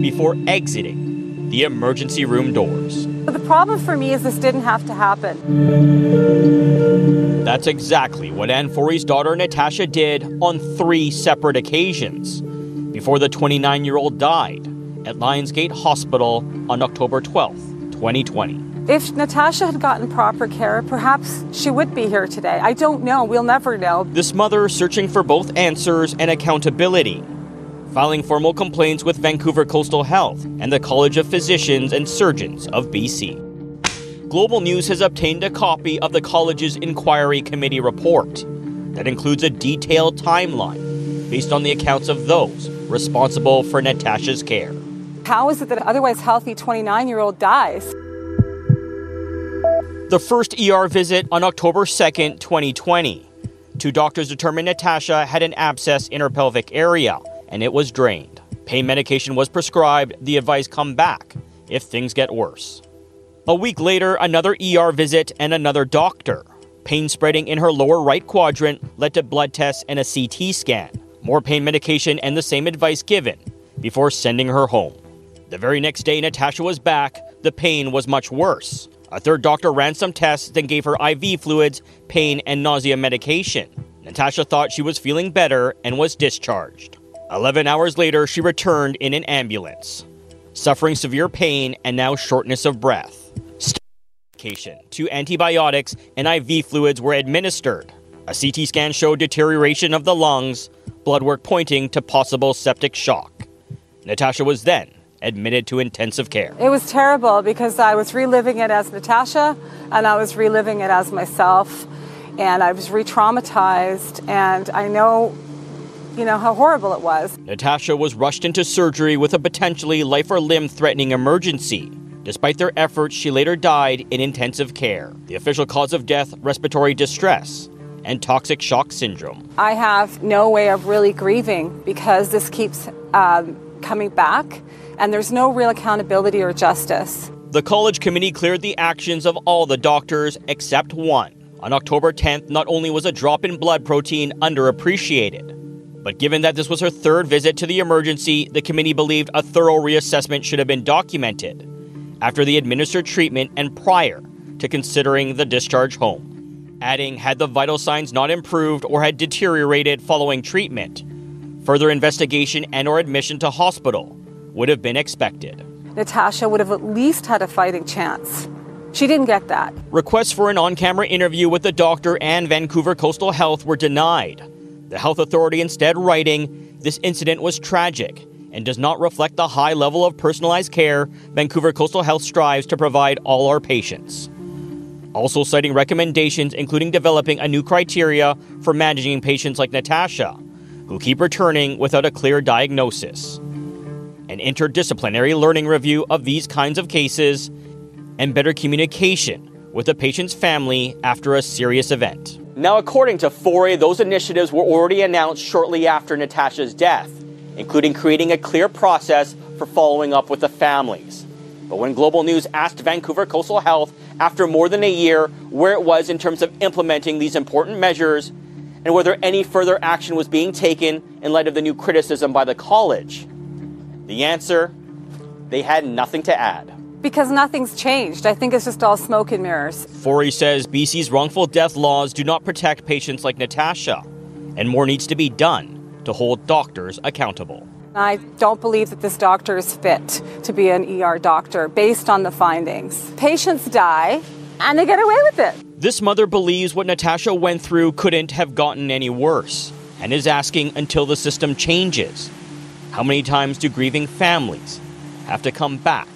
before 0.00 0.36
exiting 0.46 1.50
the 1.50 1.64
emergency 1.64 2.24
room 2.24 2.52
doors. 2.52 3.07
The 3.30 3.38
problem 3.40 3.78
for 3.78 3.96
me 3.96 4.12
is 4.14 4.22
this 4.22 4.36
didn't 4.36 4.62
have 4.62 4.86
to 4.86 4.94
happen. 4.94 5.36
That's 7.44 7.66
exactly 7.66 8.30
what 8.30 8.50
Anne 8.50 8.70
Forey's 8.70 9.04
daughter 9.04 9.36
Natasha 9.36 9.86
did 9.86 10.24
on 10.40 10.58
three 10.76 11.10
separate 11.10 11.56
occasions 11.56 12.40
before 12.92 13.18
the 13.18 13.28
29 13.28 13.84
year 13.84 13.96
old 13.96 14.18
died 14.18 14.66
at 15.06 15.16
Lionsgate 15.16 15.72
Hospital 15.72 16.38
on 16.70 16.82
October 16.82 17.20
12th, 17.20 17.92
2020. 17.92 18.64
If 18.90 19.12
Natasha 19.12 19.66
had 19.66 19.80
gotten 19.80 20.08
proper 20.10 20.48
care, 20.48 20.82
perhaps 20.82 21.44
she 21.52 21.70
would 21.70 21.94
be 21.94 22.06
here 22.06 22.26
today. 22.26 22.58
I 22.58 22.72
don't 22.72 23.02
know. 23.02 23.24
We'll 23.24 23.42
never 23.42 23.76
know. 23.76 24.04
This 24.04 24.32
mother 24.32 24.68
searching 24.70 25.08
for 25.08 25.22
both 25.22 25.54
answers 25.58 26.14
and 26.18 26.30
accountability, 26.30 27.22
filing 27.92 28.22
formal 28.22 28.52
complaints 28.52 29.02
with 29.02 29.16
Vancouver 29.16 29.64
Coastal 29.64 30.02
Health 30.02 30.44
and 30.44 30.72
the 30.72 30.80
College 30.80 31.16
of 31.16 31.26
Physicians 31.26 31.92
and 31.92 32.08
Surgeons 32.08 32.66
of 32.68 32.86
BC. 32.86 33.38
Global 34.28 34.60
News 34.60 34.86
has 34.88 35.00
obtained 35.00 35.42
a 35.42 35.50
copy 35.50 35.98
of 36.00 36.12
the 36.12 36.20
college's 36.20 36.76
inquiry 36.76 37.40
committee 37.40 37.80
report 37.80 38.44
that 38.94 39.08
includes 39.08 39.42
a 39.42 39.50
detailed 39.50 40.20
timeline 40.20 41.30
based 41.30 41.50
on 41.50 41.62
the 41.62 41.70
accounts 41.70 42.08
of 42.08 42.26
those 42.26 42.68
responsible 42.88 43.62
for 43.62 43.80
Natasha's 43.80 44.42
care. 44.42 44.74
How 45.24 45.48
is 45.50 45.62
it 45.62 45.68
that 45.70 45.78
an 45.78 45.84
otherwise 45.86 46.20
healthy 46.20 46.54
29 46.54 47.08
year 47.08 47.20
old 47.20 47.38
dies? 47.38 47.90
The 50.10 50.22
first 50.26 50.58
ER 50.60 50.88
visit 50.88 51.26
on 51.32 51.42
October 51.42 51.84
2nd, 51.84 52.38
2020. 52.40 53.26
Two 53.78 53.92
doctors 53.92 54.28
determined 54.28 54.66
Natasha 54.66 55.24
had 55.24 55.42
an 55.42 55.54
abscess 55.54 56.08
in 56.08 56.20
her 56.20 56.30
pelvic 56.30 56.70
area 56.72 57.18
and 57.48 57.62
it 57.62 57.72
was 57.72 57.92
drained. 57.92 58.40
Pain 58.66 58.86
medication 58.86 59.34
was 59.34 59.48
prescribed, 59.48 60.14
the 60.20 60.36
advice 60.36 60.66
come 60.66 60.94
back 60.94 61.34
if 61.68 61.82
things 61.82 62.14
get 62.14 62.32
worse. 62.32 62.82
A 63.46 63.54
week 63.54 63.80
later, 63.80 64.16
another 64.16 64.56
ER 64.62 64.92
visit 64.92 65.32
and 65.40 65.54
another 65.54 65.84
doctor. 65.84 66.44
Pain 66.84 67.08
spreading 67.08 67.48
in 67.48 67.58
her 67.58 67.72
lower 67.72 68.02
right 68.02 68.26
quadrant 68.26 68.82
led 68.98 69.14
to 69.14 69.22
blood 69.22 69.52
tests 69.52 69.84
and 69.88 69.98
a 69.98 70.04
CT 70.04 70.54
scan. 70.54 70.90
More 71.22 71.40
pain 71.40 71.64
medication 71.64 72.18
and 72.18 72.36
the 72.36 72.42
same 72.42 72.66
advice 72.66 73.02
given 73.02 73.38
before 73.80 74.10
sending 74.10 74.48
her 74.48 74.66
home. 74.66 74.94
The 75.48 75.58
very 75.58 75.80
next 75.80 76.02
day, 76.02 76.20
Natasha 76.20 76.62
was 76.62 76.78
back. 76.78 77.18
The 77.42 77.52
pain 77.52 77.90
was 77.90 78.06
much 78.06 78.30
worse. 78.30 78.88
A 79.10 79.18
third 79.18 79.40
doctor 79.40 79.72
ran 79.72 79.94
some 79.94 80.12
tests, 80.12 80.50
then 80.50 80.66
gave 80.66 80.84
her 80.84 80.96
IV 81.00 81.40
fluids, 81.40 81.80
pain, 82.08 82.42
and 82.46 82.62
nausea 82.62 82.98
medication. 82.98 83.70
Natasha 84.04 84.44
thought 84.44 84.72
she 84.72 84.82
was 84.82 84.98
feeling 84.98 85.30
better 85.30 85.74
and 85.84 85.96
was 85.96 86.16
discharged. 86.16 86.97
11 87.30 87.66
hours 87.66 87.98
later, 87.98 88.26
she 88.26 88.40
returned 88.40 88.96
in 88.96 89.14
an 89.14 89.24
ambulance, 89.24 90.04
suffering 90.54 90.94
severe 90.94 91.28
pain 91.28 91.76
and 91.84 91.96
now 91.96 92.16
shortness 92.16 92.64
of 92.64 92.80
breath. 92.80 93.32
Two 94.90 95.10
antibiotics, 95.10 95.96
and 96.16 96.28
IV 96.28 96.66
fluids 96.66 97.00
were 97.00 97.14
administered. 97.14 97.92
A 98.28 98.34
CT 98.34 98.68
scan 98.68 98.92
showed 98.92 99.18
deterioration 99.18 99.94
of 99.94 100.04
the 100.04 100.14
lungs, 100.14 100.70
blood 101.04 101.22
work 101.22 101.42
pointing 101.42 101.88
to 101.90 102.00
possible 102.00 102.54
septic 102.54 102.94
shock. 102.94 103.32
Natasha 104.04 104.44
was 104.44 104.62
then 104.62 104.90
admitted 105.22 105.66
to 105.66 105.80
intensive 105.80 106.30
care. 106.30 106.54
It 106.60 106.68
was 106.68 106.88
terrible 106.90 107.42
because 107.42 107.78
I 107.78 107.96
was 107.96 108.14
reliving 108.14 108.58
it 108.58 108.70
as 108.70 108.92
Natasha 108.92 109.56
and 109.90 110.06
I 110.06 110.16
was 110.16 110.36
reliving 110.36 110.80
it 110.80 110.90
as 110.90 111.10
myself 111.10 111.86
and 112.38 112.62
I 112.62 112.72
was 112.72 112.90
re 112.90 113.02
traumatized 113.02 114.26
and 114.28 114.70
I 114.70 114.86
know 114.86 115.36
you 116.18 116.24
know 116.24 116.38
how 116.38 116.52
horrible 116.52 116.92
it 116.94 117.00
was. 117.00 117.38
Natasha 117.38 117.96
was 117.96 118.14
rushed 118.14 118.44
into 118.44 118.64
surgery 118.64 119.16
with 119.16 119.34
a 119.34 119.38
potentially 119.38 120.02
life 120.02 120.30
or 120.30 120.40
limb 120.40 120.68
threatening 120.68 121.12
emergency. 121.12 121.92
Despite 122.24 122.58
their 122.58 122.72
efforts, 122.76 123.14
she 123.14 123.30
later 123.30 123.54
died 123.54 124.04
in 124.10 124.20
intensive 124.20 124.74
care. 124.74 125.12
The 125.26 125.36
official 125.36 125.64
cause 125.64 125.92
of 125.92 126.06
death 126.06 126.34
respiratory 126.38 126.92
distress 126.92 127.68
and 128.04 128.20
toxic 128.20 128.60
shock 128.60 128.90
syndrome. 128.90 129.48
I 129.58 129.72
have 129.74 130.22
no 130.22 130.50
way 130.50 130.70
of 130.70 130.86
really 130.86 131.12
grieving 131.12 131.82
because 131.82 132.30
this 132.30 132.50
keeps 132.50 132.88
um, 133.14 133.56
coming 133.80 134.08
back 134.08 134.60
and 134.98 135.12
there's 135.12 135.30
no 135.30 135.52
real 135.52 135.70
accountability 135.70 136.42
or 136.42 136.52
justice. 136.52 137.30
The 137.52 137.62
college 137.62 138.00
committee 138.00 138.32
cleared 138.32 138.60
the 138.60 138.76
actions 138.76 139.24
of 139.24 139.36
all 139.46 139.66
the 139.66 139.76
doctors 139.76 140.36
except 140.48 140.92
one. 140.92 141.34
On 141.60 141.72
October 141.72 142.12
10th, 142.12 142.50
not 142.50 142.66
only 142.68 142.90
was 142.90 143.04
a 143.04 143.12
drop 143.12 143.44
in 143.44 143.56
blood 143.56 143.84
protein 143.84 144.32
underappreciated, 144.40 145.54
but 146.08 146.16
given 146.16 146.40
that 146.40 146.54
this 146.54 146.70
was 146.70 146.80
her 146.80 146.88
third 146.88 147.26
visit 147.26 147.58
to 147.58 147.66
the 147.66 147.80
emergency, 147.80 148.48
the 148.50 148.62
committee 148.62 148.94
believed 148.94 149.28
a 149.34 149.42
thorough 149.42 149.76
reassessment 149.76 150.42
should 150.42 150.58
have 150.58 150.66
been 150.66 150.82
documented 150.82 151.68
after 152.22 152.46
the 152.46 152.56
administered 152.56 153.04
treatment 153.04 153.50
and 153.58 153.76
prior 153.76 154.22
to 154.58 154.68
considering 154.68 155.36
the 155.36 155.44
discharge 155.44 155.98
home. 155.98 156.78
Adding, 156.80 157.18
had 157.18 157.38
the 157.38 157.46
vital 157.46 157.76
signs 157.76 158.14
not 158.14 158.30
improved 158.30 158.86
or 158.86 159.02
had 159.02 159.18
deteriorated 159.18 160.00
following 160.00 160.40
treatment, 160.40 161.04
further 161.66 161.90
investigation 161.90 162.64
and 162.72 162.88
or 162.88 162.98
admission 162.98 163.38
to 163.40 163.50
hospital 163.50 164.16
would 164.54 164.70
have 164.70 164.80
been 164.80 164.96
expected. 164.96 165.62
Natasha 165.94 166.48
would 166.48 166.60
have 166.60 166.72
at 166.72 166.82
least 166.82 167.26
had 167.26 167.42
a 167.42 167.46
fighting 167.46 167.84
chance. 167.84 168.48
She 168.92 169.06
didn't 169.06 169.26
get 169.26 169.48
that. 169.48 169.74
Requests 169.90 170.32
for 170.32 170.48
an 170.48 170.56
on 170.56 170.74
camera 170.74 171.06
interview 171.06 171.50
with 171.50 171.64
the 171.64 171.72
doctor 171.72 172.16
and 172.22 172.48
Vancouver 172.48 172.94
Coastal 172.94 173.32
Health 173.32 173.66
were 173.66 173.76
denied. 173.76 174.50
The 174.88 174.98
health 174.98 175.18
authority 175.18 175.60
instead 175.60 175.98
writing, 175.98 176.78
This 176.80 176.98
incident 177.02 177.42
was 177.42 177.58
tragic 177.58 178.26
and 178.52 178.64
does 178.64 178.78
not 178.78 178.98
reflect 179.00 179.36
the 179.36 179.48
high 179.48 179.74
level 179.74 180.04
of 180.04 180.16
personalized 180.16 180.72
care 180.72 181.06
Vancouver 181.32 181.72
Coastal 181.72 182.02
Health 182.02 182.22
strives 182.22 182.66
to 182.68 182.76
provide 182.76 183.18
all 183.24 183.48
our 183.48 183.60
patients. 183.60 184.30
Also 185.14 185.44
citing 185.44 185.74
recommendations 185.74 186.54
including 186.54 186.90
developing 186.90 187.38
a 187.40 187.48
new 187.48 187.62
criteria 187.62 188.36
for 188.62 188.72
managing 188.72 189.20
patients 189.20 189.58
like 189.58 189.72
Natasha, 189.72 190.32
who 190.86 190.98
keep 190.98 191.20
returning 191.20 191.78
without 191.78 192.06
a 192.06 192.10
clear 192.10 192.40
diagnosis. 192.40 193.36
An 194.28 194.38
interdisciplinary 194.38 195.38
learning 195.38 195.66
review 195.66 196.06
of 196.08 196.24
these 196.24 196.46
kinds 196.46 196.78
of 196.78 196.88
cases, 196.88 197.50
and 198.18 198.34
better 198.34 198.52
communication 198.52 199.50
with 199.72 199.86
the 199.86 199.94
patient's 199.94 200.34
family 200.34 200.96
after 201.04 201.34
a 201.34 201.42
serious 201.42 201.90
event. 201.90 202.38
Now, 202.58 202.78
according 202.78 203.18
to 203.18 203.30
Forey, 203.30 203.76
those 203.76 204.00
initiatives 204.00 204.50
were 204.50 204.64
already 204.64 205.02
announced 205.02 205.44
shortly 205.44 205.86
after 205.86 206.16
Natasha's 206.16 206.74
death, 206.74 207.08
including 207.56 207.94
creating 207.94 208.32
a 208.32 208.36
clear 208.36 208.68
process 208.68 209.36
for 209.58 209.64
following 209.64 210.12
up 210.12 210.28
with 210.28 210.40
the 210.40 210.48
families. 210.48 211.24
But 211.68 211.76
when 211.76 211.94
Global 211.94 212.24
News 212.24 212.48
asked 212.52 212.80
Vancouver 212.80 213.26
Coastal 213.26 213.60
Health 213.60 213.92
after 214.18 214.48
more 214.48 214.68
than 214.68 214.82
a 214.82 214.90
year 214.90 215.28
where 215.50 215.72
it 215.74 215.84
was 215.84 216.08
in 216.08 216.18
terms 216.18 216.42
of 216.42 216.52
implementing 216.60 217.20
these 217.20 217.36
important 217.36 217.78
measures, 217.78 218.30
and 218.84 218.92
whether 218.92 219.16
any 219.22 219.44
further 219.44 219.78
action 219.80 220.16
was 220.16 220.26
being 220.26 220.50
taken 220.50 221.20
in 221.22 221.32
light 221.32 221.46
of 221.46 221.54
the 221.54 221.62
new 221.62 221.76
criticism 221.76 222.32
by 222.32 222.42
the 222.42 222.56
college. 222.56 223.28
The 224.06 224.24
answer 224.24 224.74
they 225.48 225.62
had 225.62 225.86
nothing 225.86 226.24
to 226.24 226.36
add. 226.36 226.72
Because 227.00 227.30
nothing's 227.30 227.76
changed. 227.76 228.26
I 228.26 228.34
think 228.34 228.52
it's 228.52 228.64
just 228.64 228.82
all 228.82 228.96
smoke 228.96 229.30
and 229.30 229.42
mirrors. 229.42 229.84
Forey 230.02 230.30
says 230.30 230.66
BC's 230.66 231.10
wrongful 231.10 231.46
death 231.46 231.76
laws 231.76 232.12
do 232.12 232.24
not 232.24 232.44
protect 232.44 232.86
patients 232.86 233.24
like 233.24 233.38
Natasha, 233.38 234.02
and 234.56 234.68
more 234.68 234.84
needs 234.84 235.06
to 235.06 235.14
be 235.14 235.28
done 235.28 236.00
to 236.04 236.12
hold 236.12 236.46
doctors 236.46 236.98
accountable. 237.04 237.68
I 237.94 238.16
don't 238.38 238.60
believe 238.60 238.90
that 238.90 239.00
this 239.00 239.16
doctor 239.16 239.56
is 239.56 239.76
fit 239.76 240.22
to 240.42 240.52
be 240.52 240.70
an 240.70 241.02
ER 241.02 241.18
doctor 241.18 241.68
based 241.68 242.08
on 242.08 242.22
the 242.22 242.30
findings. 242.30 243.10
Patients 243.12 243.64
die 243.66 244.20
and 244.60 244.78
they 244.78 244.86
get 244.86 244.98
away 244.98 245.16
with 245.24 245.38
it. 245.38 245.80
This 245.80 246.02
mother 246.02 246.26
believes 246.26 246.74
what 246.74 246.86
Natasha 246.86 247.32
went 247.34 247.62
through 247.62 247.92
couldn't 247.92 248.32
have 248.32 248.54
gotten 248.54 248.90
any 248.90 249.10
worse 249.10 249.72
and 250.00 250.12
is 250.12 250.26
asking 250.26 250.76
until 250.76 251.06
the 251.06 251.16
system 251.16 251.54
changes. 251.54 252.30
How 252.90 253.02
many 253.02 253.22
times 253.22 253.58
do 253.58 253.68
grieving 253.68 254.06
families 254.06 254.80
have 255.26 255.42
to 255.42 255.52
come 255.52 255.76
back 255.76 256.08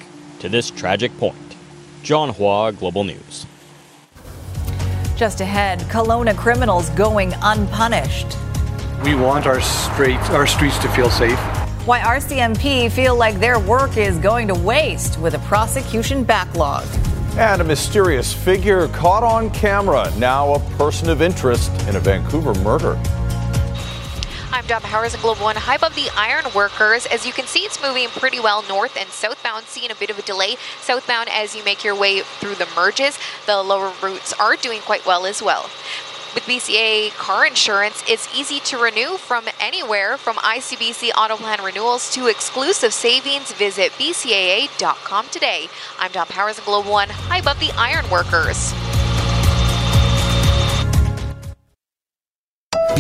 to 0.43 0.49
this 0.49 0.71
tragic 0.73 1.17
point? 1.19 1.37
John 2.03 2.31
Hua, 2.31 2.73
Global 2.73 3.05
News. 3.05 3.47
Just 5.17 5.41
ahead, 5.41 5.79
Kelowna 5.83 6.37
criminals 6.37 6.91
going 6.91 7.33
unpunished. 7.43 8.37
We 9.05 9.15
want 9.15 9.47
our 9.47 9.61
streets, 9.61 10.29
our 10.31 10.49
streets 10.49 10.79
to 10.79 10.89
feel 10.89 11.11
safe. 11.11 11.39
Why 11.87 12.01
RCMP 12.01 12.91
feel 12.91 13.15
like 13.15 13.39
their 13.39 13.61
work 13.61 13.97
is 13.97 14.19
going 14.19 14.49
to 14.49 14.55
waste 14.55 15.17
with 15.21 15.35
a 15.35 15.39
prosecution 15.41 16.25
backlog. 16.25 16.87
And 17.37 17.63
a 17.63 17.65
mysterious 17.65 18.33
figure 18.33 18.89
caught 18.89 19.23
on 19.23 19.49
camera, 19.51 20.13
now 20.19 20.55
a 20.55 20.61
person 20.77 21.09
of 21.09 21.23
interest 21.23 21.71
in 21.87 21.95
a 21.95 22.01
Vancouver 22.01 22.55
murder. 22.55 23.01
I'm 24.55 24.67
Dom 24.67 24.83
Powers, 24.83 25.17
Global 25.17 25.45
One. 25.45 25.57
High 25.57 25.77
above 25.77 25.95
the 25.95 26.11
iron 26.15 26.45
workers. 26.55 27.07
As 27.07 27.27
you 27.27 27.33
can 27.33 27.47
see, 27.47 27.61
it's 27.61 27.81
moving 27.83 28.09
pretty 28.09 28.39
well 28.39 28.63
north 28.69 28.99
and 28.99 29.09
southbound, 29.09 29.65
seeing 29.65 29.91
a 29.91 29.95
bit 29.95 30.11
of 30.11 30.19
a 30.19 30.23
delay. 30.23 30.57
Southbound, 30.79 31.31
as 31.33 31.57
you 31.57 31.65
make 31.65 31.83
your 31.83 31.95
way 31.95 32.21
through 32.21 32.57
the 32.57 32.69
merges, 32.77 33.19
the 33.47 33.63
lower 33.63 33.91
routes 34.03 34.35
are 34.35 34.57
doing 34.57 34.81
quite 34.81 35.07
well 35.07 35.25
as 35.25 35.43
well. 35.43 35.71
With 36.35 36.45
BCA 36.45 37.17
car 37.17 37.47
insurance, 37.47 38.05
it's 38.07 38.29
easy 38.39 38.61
to 38.61 38.77
renew 38.77 39.17
from 39.17 39.47
anywhere 39.59 40.19
from 40.19 40.37
ICBC 40.37 41.13
auto 41.17 41.37
plan 41.37 41.65
renewals 41.65 42.13
to 42.13 42.27
exclusive 42.27 42.93
savings. 42.93 43.53
Visit 43.53 43.93
bcaa.com 43.93 45.29
today. 45.29 45.69
I'm 45.99 46.13
Dom 46.13 46.27
Powers 46.27 46.59
in 46.59 46.65
Global 46.65 46.93
One, 46.93 47.09
high 47.09 47.39
above 47.39 47.59
the 47.59 47.73
iron 47.79 48.09
workers. 48.11 48.75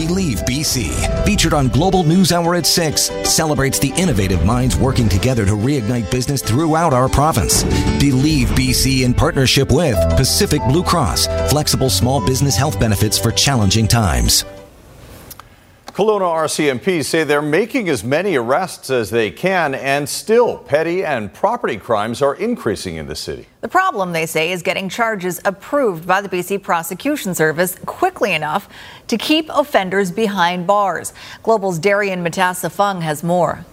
Believe 0.06 0.38
BC, 0.40 1.24
featured 1.24 1.54
on 1.54 1.68
Global 1.68 2.02
News 2.02 2.32
Hour 2.32 2.56
at 2.56 2.66
6, 2.66 3.02
celebrates 3.22 3.78
the 3.78 3.92
innovative 3.96 4.44
minds 4.44 4.76
working 4.76 5.08
together 5.08 5.46
to 5.46 5.52
reignite 5.52 6.10
business 6.10 6.42
throughout 6.42 6.92
our 6.92 7.08
province. 7.08 7.62
Believe 8.00 8.48
BC 8.48 9.04
in 9.04 9.14
partnership 9.14 9.70
with 9.70 9.96
Pacific 10.16 10.60
Blue 10.66 10.82
Cross, 10.82 11.28
flexible 11.52 11.88
small 11.88 12.20
business 12.26 12.56
health 12.56 12.80
benefits 12.80 13.16
for 13.16 13.30
challenging 13.30 13.86
times. 13.86 14.44
Kelowna 15.94 16.22
RCMP 16.22 17.04
say 17.04 17.22
they're 17.22 17.42
making 17.42 17.90
as 17.90 18.02
many 18.02 18.34
arrests 18.34 18.88
as 18.88 19.10
they 19.10 19.30
can, 19.30 19.74
and 19.74 20.08
still 20.08 20.56
petty 20.56 21.04
and 21.04 21.30
property 21.34 21.76
crimes 21.76 22.22
are 22.22 22.34
increasing 22.34 22.96
in 22.96 23.08
the 23.08 23.14
city. 23.14 23.46
The 23.60 23.68
problem, 23.68 24.12
they 24.12 24.24
say, 24.24 24.52
is 24.52 24.62
getting 24.62 24.88
charges 24.88 25.38
approved 25.44 26.06
by 26.06 26.22
the 26.22 26.30
BC 26.30 26.62
Prosecution 26.62 27.34
Service 27.34 27.76
quickly 27.84 28.32
enough 28.32 28.70
to 29.08 29.18
keep 29.18 29.50
offenders 29.50 30.10
behind 30.10 30.66
bars. 30.66 31.12
Global's 31.42 31.78
Darian 31.78 32.24
Matassa 32.24 32.72
Fung 32.72 33.02
has 33.02 33.22
more. 33.22 33.66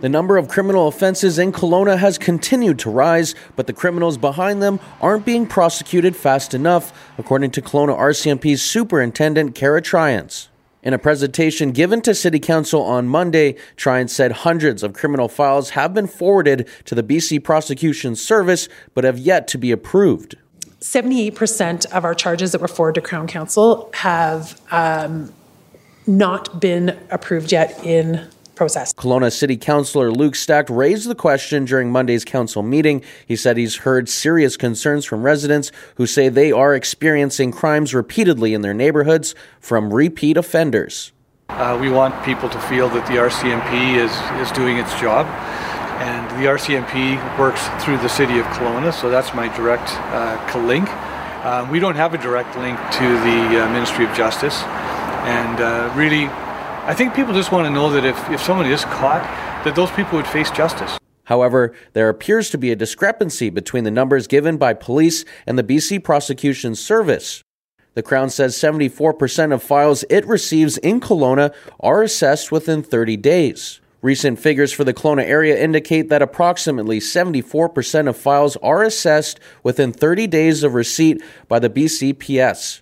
The 0.00 0.08
number 0.08 0.38
of 0.38 0.48
criminal 0.48 0.88
offenses 0.88 1.38
in 1.38 1.52
Kelowna 1.52 1.98
has 1.98 2.16
continued 2.16 2.78
to 2.78 2.90
rise, 2.90 3.34
but 3.56 3.66
the 3.66 3.74
criminals 3.74 4.16
behind 4.16 4.62
them 4.62 4.80
aren't 5.02 5.26
being 5.26 5.46
prosecuted 5.46 6.16
fast 6.16 6.54
enough, 6.54 6.98
according 7.18 7.50
to 7.50 7.60
Kelowna 7.60 7.94
RCMP's 7.94 8.62
Superintendent 8.62 9.54
Kara 9.54 9.82
Triance. 9.82 10.48
In 10.82 10.92
a 10.92 10.98
presentation 10.98 11.70
given 11.70 12.00
to 12.02 12.12
City 12.12 12.40
Council 12.40 12.82
on 12.82 13.06
Monday, 13.06 13.54
Triance 13.76 14.10
said 14.10 14.32
hundreds 14.32 14.82
of 14.82 14.94
criminal 14.94 15.28
files 15.28 15.70
have 15.70 15.94
been 15.94 16.08
forwarded 16.08 16.68
to 16.86 16.96
the 16.96 17.04
BC 17.04 17.44
Prosecution 17.44 18.16
Service 18.16 18.68
but 18.92 19.04
have 19.04 19.16
yet 19.16 19.46
to 19.48 19.58
be 19.58 19.70
approved. 19.70 20.34
78% 20.80 21.86
of 21.92 22.04
our 22.04 22.16
charges 22.16 22.50
that 22.50 22.60
were 22.60 22.66
forwarded 22.66 23.04
to 23.04 23.08
Crown 23.08 23.28
Counsel 23.28 23.90
have 23.94 24.60
um, 24.72 25.32
not 26.08 26.60
been 26.60 26.98
approved 27.10 27.52
yet 27.52 27.78
in 27.84 28.26
process. 28.54 28.92
Kelowna 28.92 29.32
City 29.32 29.56
Councilor 29.56 30.10
Luke 30.10 30.34
Stack 30.34 30.68
raised 30.70 31.08
the 31.08 31.14
question 31.14 31.64
during 31.64 31.90
Monday's 31.90 32.24
council 32.24 32.62
meeting. 32.62 33.02
He 33.26 33.36
said 33.36 33.56
he's 33.56 33.76
heard 33.76 34.08
serious 34.08 34.56
concerns 34.56 35.04
from 35.04 35.22
residents 35.22 35.72
who 35.96 36.06
say 36.06 36.28
they 36.28 36.52
are 36.52 36.74
experiencing 36.74 37.52
crimes 37.52 37.94
repeatedly 37.94 38.54
in 38.54 38.62
their 38.62 38.74
neighborhoods 38.74 39.34
from 39.60 39.92
repeat 39.92 40.36
offenders. 40.36 41.12
Uh, 41.48 41.76
we 41.80 41.90
want 41.90 42.24
people 42.24 42.48
to 42.48 42.58
feel 42.60 42.88
that 42.88 43.06
the 43.06 43.14
RCMP 43.14 43.96
is, 43.96 44.12
is 44.40 44.50
doing 44.52 44.78
its 44.78 44.98
job. 44.98 45.26
And 46.02 46.28
the 46.42 46.48
RCMP 46.48 47.38
works 47.38 47.62
through 47.84 47.98
the 47.98 48.08
city 48.08 48.38
of 48.38 48.46
Kelowna, 48.46 48.92
so 48.92 49.08
that's 49.08 49.34
my 49.34 49.54
direct 49.56 49.88
uh, 50.10 50.64
link. 50.66 50.88
Uh, 51.44 51.68
we 51.70 51.78
don't 51.78 51.94
have 51.94 52.14
a 52.14 52.18
direct 52.18 52.56
link 52.56 52.78
to 52.78 53.04
the 53.04 53.62
uh, 53.62 53.72
Ministry 53.72 54.04
of 54.04 54.16
Justice. 54.16 54.62
And 55.22 55.60
uh, 55.60 55.92
really, 55.94 56.26
I 56.84 56.94
think 56.94 57.14
people 57.14 57.32
just 57.32 57.52
want 57.52 57.64
to 57.64 57.70
know 57.70 57.90
that 57.90 58.04
if, 58.04 58.28
if 58.28 58.42
someone 58.42 58.66
is 58.66 58.84
caught, 58.84 59.22
that 59.64 59.76
those 59.76 59.90
people 59.92 60.16
would 60.16 60.26
face 60.26 60.50
justice. 60.50 60.98
However, 61.24 61.72
there 61.92 62.08
appears 62.08 62.50
to 62.50 62.58
be 62.58 62.72
a 62.72 62.76
discrepancy 62.76 63.50
between 63.50 63.84
the 63.84 63.90
numbers 63.92 64.26
given 64.26 64.56
by 64.56 64.74
police 64.74 65.24
and 65.46 65.56
the 65.56 65.62
BC 65.62 66.02
Prosecution 66.02 66.74
Service. 66.74 67.40
The 67.94 68.02
Crown 68.02 68.30
says 68.30 68.56
74% 68.56 69.54
of 69.54 69.62
files 69.62 70.04
it 70.10 70.26
receives 70.26 70.76
in 70.78 71.00
Kelowna 71.00 71.54
are 71.78 72.02
assessed 72.02 72.50
within 72.50 72.82
30 72.82 73.16
days. 73.16 73.80
Recent 74.00 74.40
figures 74.40 74.72
for 74.72 74.82
the 74.82 74.92
Kelowna 74.92 75.22
area 75.22 75.56
indicate 75.56 76.08
that 76.08 76.20
approximately 76.20 76.98
74% 76.98 78.08
of 78.08 78.16
files 78.16 78.56
are 78.56 78.82
assessed 78.82 79.38
within 79.62 79.92
30 79.92 80.26
days 80.26 80.64
of 80.64 80.74
receipt 80.74 81.22
by 81.46 81.60
the 81.60 81.70
BCPS. 81.70 82.81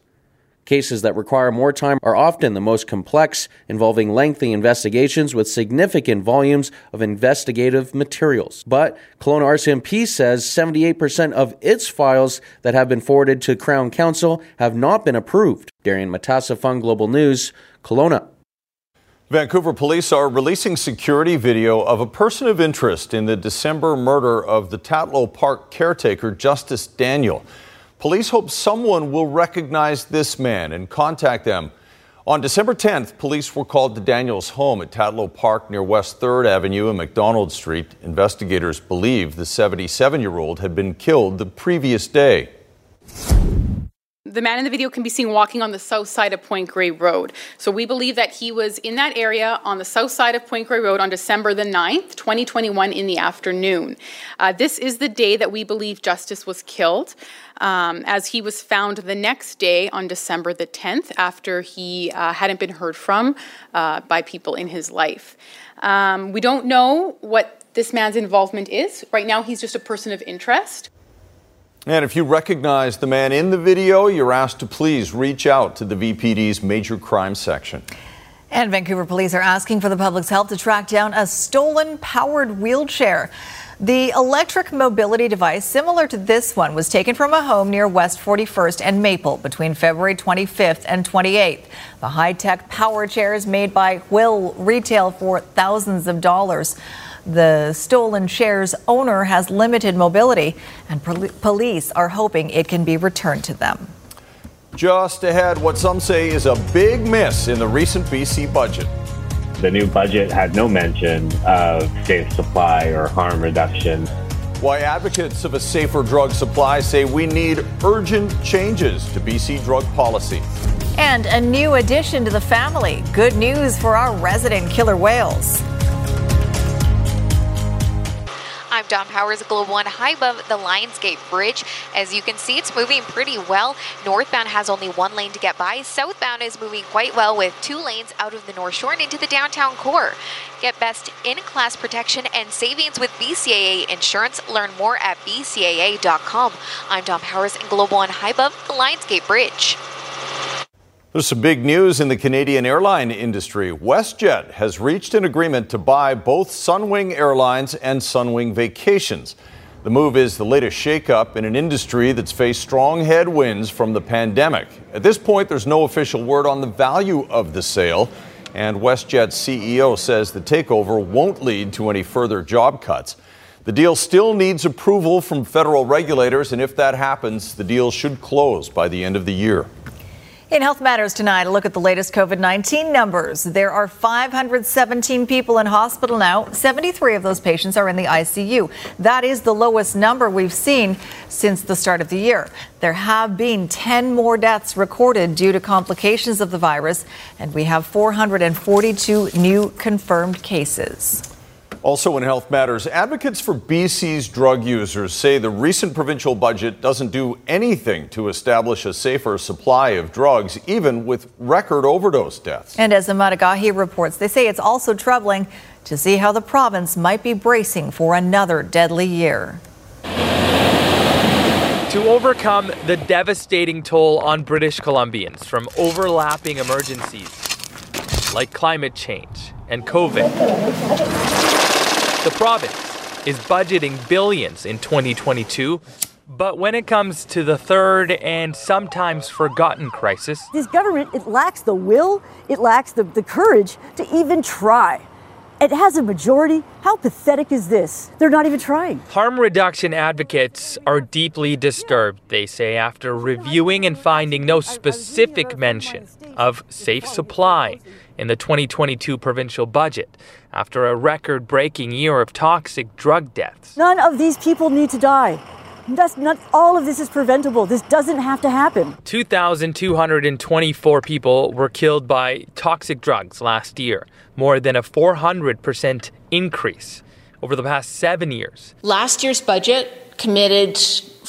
Cases 0.70 1.02
that 1.02 1.16
require 1.16 1.50
more 1.50 1.72
time 1.72 1.98
are 2.04 2.14
often 2.14 2.54
the 2.54 2.60
most 2.60 2.86
complex, 2.86 3.48
involving 3.68 4.14
lengthy 4.14 4.52
investigations 4.52 5.34
with 5.34 5.50
significant 5.50 6.22
volumes 6.22 6.70
of 6.92 7.02
investigative 7.02 7.92
materials. 7.92 8.62
But 8.68 8.96
Kelowna 9.18 9.46
RCMP 9.46 10.06
says 10.06 10.44
78% 10.44 11.32
of 11.32 11.56
its 11.60 11.88
files 11.88 12.40
that 12.62 12.74
have 12.74 12.88
been 12.88 13.00
forwarded 13.00 13.42
to 13.42 13.56
Crown 13.56 13.90
Counsel 13.90 14.40
have 14.60 14.76
not 14.76 15.04
been 15.04 15.16
approved. 15.16 15.72
Darian 15.82 16.08
Matassa, 16.08 16.56
Fung 16.56 16.78
Global 16.78 17.08
News, 17.08 17.52
Kelowna. 17.82 18.28
Vancouver 19.28 19.72
police 19.72 20.12
are 20.12 20.28
releasing 20.28 20.76
security 20.76 21.34
video 21.34 21.80
of 21.80 21.98
a 21.98 22.06
person 22.06 22.46
of 22.46 22.60
interest 22.60 23.12
in 23.12 23.26
the 23.26 23.36
December 23.36 23.96
murder 23.96 24.40
of 24.40 24.70
the 24.70 24.78
Tatlow 24.78 25.34
Park 25.34 25.72
caretaker, 25.72 26.30
Justice 26.30 26.86
Daniel. 26.86 27.44
Police 28.00 28.30
hope 28.30 28.50
someone 28.50 29.12
will 29.12 29.26
recognize 29.26 30.06
this 30.06 30.38
man 30.38 30.72
and 30.72 30.88
contact 30.88 31.44
them. 31.44 31.70
On 32.26 32.40
December 32.40 32.74
10th, 32.74 33.18
police 33.18 33.54
were 33.54 33.64
called 33.64 33.94
to 33.94 34.00
Daniel's 34.00 34.48
home 34.48 34.80
at 34.80 34.90
Tatlow 34.90 35.28
Park 35.28 35.70
near 35.70 35.82
West 35.82 36.18
3rd 36.18 36.46
Avenue 36.46 36.88
and 36.88 36.96
McDonald 36.96 37.52
Street. 37.52 37.94
Investigators 38.00 38.80
believe 38.80 39.36
the 39.36 39.44
77 39.44 40.22
year 40.22 40.38
old 40.38 40.60
had 40.60 40.74
been 40.74 40.94
killed 40.94 41.36
the 41.36 41.44
previous 41.44 42.08
day. 42.08 42.48
The 44.26 44.42
man 44.42 44.58
in 44.58 44.64
the 44.64 44.70
video 44.70 44.90
can 44.90 45.02
be 45.02 45.08
seen 45.08 45.30
walking 45.30 45.62
on 45.62 45.70
the 45.70 45.78
south 45.78 46.06
side 46.06 46.34
of 46.34 46.42
Point 46.42 46.68
Grey 46.68 46.90
Road. 46.90 47.32
So 47.56 47.70
we 47.70 47.86
believe 47.86 48.16
that 48.16 48.32
he 48.32 48.52
was 48.52 48.76
in 48.76 48.96
that 48.96 49.16
area 49.16 49.58
on 49.64 49.78
the 49.78 49.84
south 49.86 50.10
side 50.10 50.34
of 50.34 50.46
Point 50.46 50.68
Grey 50.68 50.78
Road 50.78 51.00
on 51.00 51.08
December 51.08 51.54
the 51.54 51.64
9th, 51.64 52.16
2021 52.16 52.92
in 52.92 53.06
the 53.06 53.16
afternoon. 53.16 53.96
Uh, 54.38 54.52
this 54.52 54.76
is 54.76 54.98
the 54.98 55.08
day 55.08 55.38
that 55.38 55.50
we 55.50 55.64
believe 55.64 56.02
Justice 56.02 56.44
was 56.44 56.62
killed. 56.64 57.14
Um, 57.62 58.02
as 58.04 58.26
he 58.26 58.42
was 58.42 58.60
found 58.60 58.98
the 58.98 59.14
next 59.14 59.58
day 59.58 59.88
on 59.88 60.06
December 60.06 60.52
the 60.52 60.66
10th 60.66 61.12
after 61.16 61.62
he 61.62 62.12
uh, 62.14 62.34
hadn't 62.34 62.60
been 62.60 62.72
heard 62.72 62.96
from 62.96 63.34
uh, 63.72 64.00
by 64.02 64.20
people 64.20 64.54
in 64.54 64.68
his 64.68 64.90
life. 64.90 65.34
Um, 65.78 66.32
we 66.32 66.42
don't 66.42 66.66
know 66.66 67.16
what 67.22 67.64
this 67.72 67.94
man's 67.94 68.16
involvement 68.16 68.68
is. 68.68 69.02
Right 69.12 69.26
now, 69.26 69.42
he's 69.42 69.62
just 69.62 69.74
a 69.74 69.80
person 69.80 70.12
of 70.12 70.22
interest. 70.26 70.90
And 71.86 72.04
if 72.04 72.14
you 72.14 72.24
recognize 72.24 72.98
the 72.98 73.06
man 73.06 73.32
in 73.32 73.50
the 73.50 73.56
video, 73.56 74.06
you're 74.06 74.34
asked 74.34 74.60
to 74.60 74.66
please 74.66 75.14
reach 75.14 75.46
out 75.46 75.76
to 75.76 75.86
the 75.86 75.94
VPD's 75.94 76.62
major 76.62 76.98
crime 76.98 77.34
section. 77.34 77.82
And 78.50 78.70
Vancouver 78.70 79.06
police 79.06 79.32
are 79.32 79.40
asking 79.40 79.80
for 79.80 79.88
the 79.88 79.96
public's 79.96 80.28
help 80.28 80.48
to 80.48 80.58
track 80.58 80.88
down 80.88 81.14
a 81.14 81.26
stolen 81.26 81.96
powered 81.96 82.60
wheelchair. 82.60 83.30
The 83.78 84.10
electric 84.10 84.72
mobility 84.72 85.26
device, 85.26 85.64
similar 85.64 86.06
to 86.08 86.18
this 86.18 86.54
one, 86.54 86.74
was 86.74 86.90
taken 86.90 87.14
from 87.14 87.32
a 87.32 87.42
home 87.42 87.70
near 87.70 87.88
West 87.88 88.18
41st 88.18 88.82
and 88.84 89.00
Maple 89.00 89.38
between 89.38 89.72
February 89.72 90.16
25th 90.16 90.84
and 90.86 91.08
28th. 91.08 91.64
The 92.00 92.08
high 92.10 92.34
tech 92.34 92.68
power 92.68 93.06
chairs 93.06 93.46
made 93.46 93.72
by 93.72 93.98
WHILL 94.10 94.52
retail 94.58 95.12
for 95.12 95.40
thousands 95.40 96.06
of 96.08 96.20
dollars. 96.20 96.76
The 97.30 97.72
stolen 97.74 98.26
chair's 98.26 98.74
owner 98.88 99.22
has 99.22 99.50
limited 99.50 99.94
mobility, 99.94 100.56
and 100.88 101.00
pol- 101.00 101.28
police 101.40 101.92
are 101.92 102.08
hoping 102.08 102.50
it 102.50 102.66
can 102.66 102.84
be 102.84 102.96
returned 102.96 103.44
to 103.44 103.54
them. 103.54 103.86
Just 104.74 105.22
ahead, 105.22 105.56
what 105.58 105.78
some 105.78 106.00
say 106.00 106.28
is 106.28 106.46
a 106.46 106.56
big 106.72 107.06
miss 107.06 107.46
in 107.46 107.60
the 107.60 107.68
recent 107.68 108.04
BC 108.06 108.52
budget. 108.52 108.88
The 109.60 109.70
new 109.70 109.86
budget 109.86 110.32
had 110.32 110.56
no 110.56 110.66
mention 110.66 111.30
of 111.46 111.82
safe 112.04 112.32
supply 112.32 112.86
or 112.86 113.06
harm 113.06 113.40
reduction. 113.40 114.08
Why 114.60 114.80
advocates 114.80 115.44
of 115.44 115.54
a 115.54 115.60
safer 115.60 116.02
drug 116.02 116.32
supply 116.32 116.80
say 116.80 117.04
we 117.04 117.26
need 117.26 117.64
urgent 117.84 118.42
changes 118.42 119.04
to 119.12 119.20
BC 119.20 119.62
drug 119.64 119.84
policy. 119.94 120.42
And 120.98 121.26
a 121.26 121.40
new 121.40 121.74
addition 121.74 122.24
to 122.24 122.30
the 122.30 122.40
family. 122.40 123.04
Good 123.12 123.36
news 123.36 123.78
for 123.78 123.96
our 123.96 124.16
resident 124.16 124.68
killer 124.68 124.96
whales. 124.96 125.62
I'm 128.72 128.86
Dawn 128.86 129.06
Powers, 129.06 129.42
Global 129.42 129.72
One, 129.72 129.86
high 129.86 130.10
above 130.10 130.48
the 130.48 130.56
Lionsgate 130.56 131.18
Bridge. 131.28 131.64
As 131.94 132.14
you 132.14 132.22
can 132.22 132.36
see, 132.36 132.56
it's 132.56 132.74
moving 132.74 133.02
pretty 133.02 133.36
well. 133.36 133.74
Northbound 134.04 134.48
has 134.48 134.70
only 134.70 134.88
one 134.88 135.16
lane 135.16 135.32
to 135.32 135.40
get 135.40 135.58
by. 135.58 135.82
Southbound 135.82 136.40
is 136.40 136.60
moving 136.60 136.84
quite 136.84 137.16
well 137.16 137.36
with 137.36 137.52
two 137.60 137.84
lanes 137.84 138.14
out 138.20 138.32
of 138.32 138.46
the 138.46 138.52
North 138.52 138.74
Shore 138.74 138.92
and 138.92 139.02
into 139.02 139.18
the 139.18 139.26
downtown 139.26 139.74
core. 139.74 140.12
Get 140.62 140.78
best 140.78 141.10
in-class 141.24 141.74
protection 141.76 142.26
and 142.32 142.50
savings 142.50 143.00
with 143.00 143.10
BCAA 143.18 143.90
Insurance. 143.90 144.40
Learn 144.48 144.70
more 144.78 144.98
at 144.98 145.18
bcaa.com. 145.26 146.52
I'm 146.88 147.02
Dawn 147.02 147.20
Powers, 147.20 147.56
Global 147.68 147.96
One, 147.96 148.10
high 148.10 148.30
above 148.30 148.52
the 148.68 148.74
Lionsgate 148.74 149.26
Bridge. 149.26 149.76
There's 151.12 151.26
some 151.26 151.40
big 151.40 151.64
news 151.64 151.98
in 151.98 152.06
the 152.06 152.16
Canadian 152.16 152.64
airline 152.64 153.10
industry. 153.10 153.72
WestJet 153.72 154.52
has 154.52 154.78
reached 154.78 155.12
an 155.14 155.24
agreement 155.24 155.68
to 155.70 155.76
buy 155.76 156.14
both 156.14 156.50
Sunwing 156.50 157.18
Airlines 157.18 157.74
and 157.74 158.00
Sunwing 158.00 158.54
Vacations. 158.54 159.34
The 159.82 159.90
move 159.90 160.16
is 160.16 160.36
the 160.36 160.44
latest 160.44 160.76
shakeup 160.78 161.34
in 161.34 161.44
an 161.44 161.56
industry 161.56 162.12
that's 162.12 162.30
faced 162.30 162.60
strong 162.60 163.04
headwinds 163.04 163.70
from 163.70 163.92
the 163.92 164.00
pandemic. 164.00 164.68
At 164.94 165.02
this 165.02 165.18
point, 165.18 165.48
there's 165.48 165.66
no 165.66 165.82
official 165.82 166.22
word 166.22 166.46
on 166.46 166.60
the 166.60 166.68
value 166.68 167.26
of 167.28 167.54
the 167.54 167.62
sale, 167.62 168.08
and 168.54 168.76
WestJet's 168.76 169.34
CEO 169.34 169.98
says 169.98 170.30
the 170.30 170.40
takeover 170.40 171.04
won't 171.04 171.42
lead 171.42 171.72
to 171.72 171.90
any 171.90 172.04
further 172.04 172.40
job 172.40 172.80
cuts. 172.80 173.16
The 173.64 173.72
deal 173.72 173.96
still 173.96 174.32
needs 174.32 174.64
approval 174.64 175.20
from 175.20 175.44
federal 175.44 175.84
regulators, 175.84 176.52
and 176.52 176.62
if 176.62 176.76
that 176.76 176.94
happens, 176.94 177.56
the 177.56 177.64
deal 177.64 177.90
should 177.90 178.20
close 178.20 178.68
by 178.68 178.86
the 178.86 179.02
end 179.02 179.16
of 179.16 179.26
the 179.26 179.34
year. 179.34 179.66
In 180.50 180.62
Health 180.62 180.80
Matters 180.80 181.14
tonight, 181.14 181.46
a 181.46 181.50
look 181.50 181.64
at 181.64 181.74
the 181.74 181.80
latest 181.80 182.12
COVID 182.12 182.40
19 182.40 182.92
numbers. 182.92 183.44
There 183.44 183.70
are 183.70 183.86
517 183.86 185.24
people 185.28 185.58
in 185.58 185.66
hospital 185.66 186.18
now. 186.18 186.50
73 186.50 187.14
of 187.14 187.22
those 187.22 187.38
patients 187.38 187.76
are 187.76 187.88
in 187.88 187.94
the 187.94 188.06
ICU. 188.06 188.68
That 188.98 189.22
is 189.22 189.42
the 189.42 189.54
lowest 189.54 189.94
number 189.94 190.28
we've 190.28 190.52
seen 190.52 190.96
since 191.28 191.62
the 191.62 191.76
start 191.76 192.00
of 192.00 192.08
the 192.08 192.18
year. 192.18 192.50
There 192.80 192.94
have 192.94 193.36
been 193.36 193.68
10 193.68 194.12
more 194.12 194.36
deaths 194.36 194.76
recorded 194.76 195.36
due 195.36 195.52
to 195.52 195.60
complications 195.60 196.40
of 196.40 196.50
the 196.50 196.58
virus, 196.58 197.04
and 197.38 197.54
we 197.54 197.62
have 197.64 197.86
442 197.86 199.30
new 199.38 199.70
confirmed 199.78 200.42
cases. 200.42 201.29
Also, 201.82 202.18
in 202.18 202.22
Health 202.22 202.50
Matters, 202.50 202.86
advocates 202.86 203.40
for 203.40 203.54
BC's 203.54 204.28
drug 204.28 204.62
users 204.62 205.14
say 205.14 205.38
the 205.38 205.48
recent 205.48 205.94
provincial 205.94 206.34
budget 206.34 206.82
doesn't 206.82 207.08
do 207.08 207.38
anything 207.48 208.06
to 208.10 208.28
establish 208.28 208.84
a 208.84 208.92
safer 208.92 209.38
supply 209.38 209.90
of 209.90 210.12
drugs, 210.12 210.58
even 210.66 211.06
with 211.06 211.32
record 211.38 211.86
overdose 211.86 212.38
deaths. 212.38 212.78
And 212.78 212.92
as 212.92 213.08
Emad 213.08 213.38
Agahi 213.38 213.74
reports, 213.74 214.18
they 214.18 214.28
say 214.28 214.46
it's 214.46 214.60
also 214.60 214.92
troubling 214.92 215.46
to 215.84 215.96
see 215.96 216.18
how 216.18 216.32
the 216.32 216.42
province 216.42 216.98
might 216.98 217.22
be 217.22 217.32
bracing 217.32 217.90
for 217.90 218.14
another 218.14 218.62
deadly 218.62 219.06
year. 219.06 219.58
To 220.02 222.04
overcome 222.08 222.70
the 222.86 222.98
devastating 223.08 223.82
toll 223.82 224.18
on 224.18 224.42
British 224.42 224.80
Columbians 224.80 225.46
from 225.46 225.66
overlapping 225.78 226.58
emergencies 226.58 227.40
like 228.34 228.52
climate 228.52 228.94
change 228.94 229.52
and 229.68 229.86
COVID. 229.86 231.59
The 232.22 232.30
province 232.32 233.26
is 233.26 233.38
budgeting 233.38 233.96
billions 234.06 234.66
in 234.66 234.78
2022, 234.78 235.80
but 236.28 236.58
when 236.58 236.74
it 236.74 236.86
comes 236.86 237.24
to 237.24 237.42
the 237.42 237.56
third 237.56 238.12
and 238.12 238.54
sometimes 238.54 239.30
forgotten 239.30 239.90
crisis, 239.90 240.46
this 240.52 240.66
government 240.66 241.08
it 241.14 241.26
lacks 241.26 241.62
the 241.62 241.74
will, 241.74 242.22
it 242.50 242.58
lacks 242.58 242.92
the, 242.92 243.04
the 243.04 243.22
courage 243.22 243.78
to 243.96 244.06
even 244.14 244.42
try. 244.42 245.00
It 245.60 245.72
has 245.72 245.98
a 245.98 246.02
majority. 246.02 246.62
How 246.80 246.96
pathetic 246.96 247.52
is 247.52 247.68
this? 247.68 248.10
They're 248.18 248.30
not 248.30 248.46
even 248.46 248.58
trying. 248.58 249.00
Harm 249.10 249.38
reduction 249.38 249.92
advocates 249.92 250.78
are 250.86 251.02
deeply 251.02 251.54
disturbed, 251.54 252.22
they 252.28 252.46
say, 252.46 252.76
after 252.76 253.14
reviewing 253.14 253.84
and 253.84 253.98
finding 253.98 254.46
no 254.46 254.62
specific 254.62 255.58
mention 255.58 256.06
of 256.38 256.64
safe 256.70 257.06
supply 257.06 257.78
in 258.16 258.26
the 258.26 258.36
2022 258.36 259.18
provincial 259.18 259.66
budget 259.66 260.16
after 260.50 260.86
a 260.86 260.96
record 260.96 261.46
breaking 261.46 261.92
year 261.92 262.22
of 262.22 262.32
toxic 262.32 262.96
drug 262.96 263.34
deaths. 263.34 263.76
None 263.76 264.00
of 264.00 264.16
these 264.16 264.38
people 264.38 264.70
need 264.70 264.88
to 264.88 264.98
die. 264.98 265.38
That's 265.96 266.16
not 266.16 266.38
all 266.52 266.76
of 266.76 266.84
this 266.84 267.00
is 267.00 267.08
preventable. 267.08 267.66
This 267.66 267.82
doesn't 267.82 268.18
have 268.18 268.40
to 268.42 268.50
happen. 268.50 268.96
2,224 269.04 271.00
people 271.00 271.52
were 271.52 271.68
killed 271.68 272.06
by 272.06 272.46
toxic 272.54 273.00
drugs 273.00 273.40
last 273.40 273.78
year, 273.80 274.06
more 274.36 274.60
than 274.60 274.76
a 274.76 274.82
400% 274.82 276.10
increase 276.30 277.02
over 277.42 277.56
the 277.56 277.62
past 277.62 277.96
seven 277.96 278.30
years. 278.30 278.74
Last 278.82 279.22
year's 279.22 279.40
budget 279.40 280.14
committed 280.16 280.76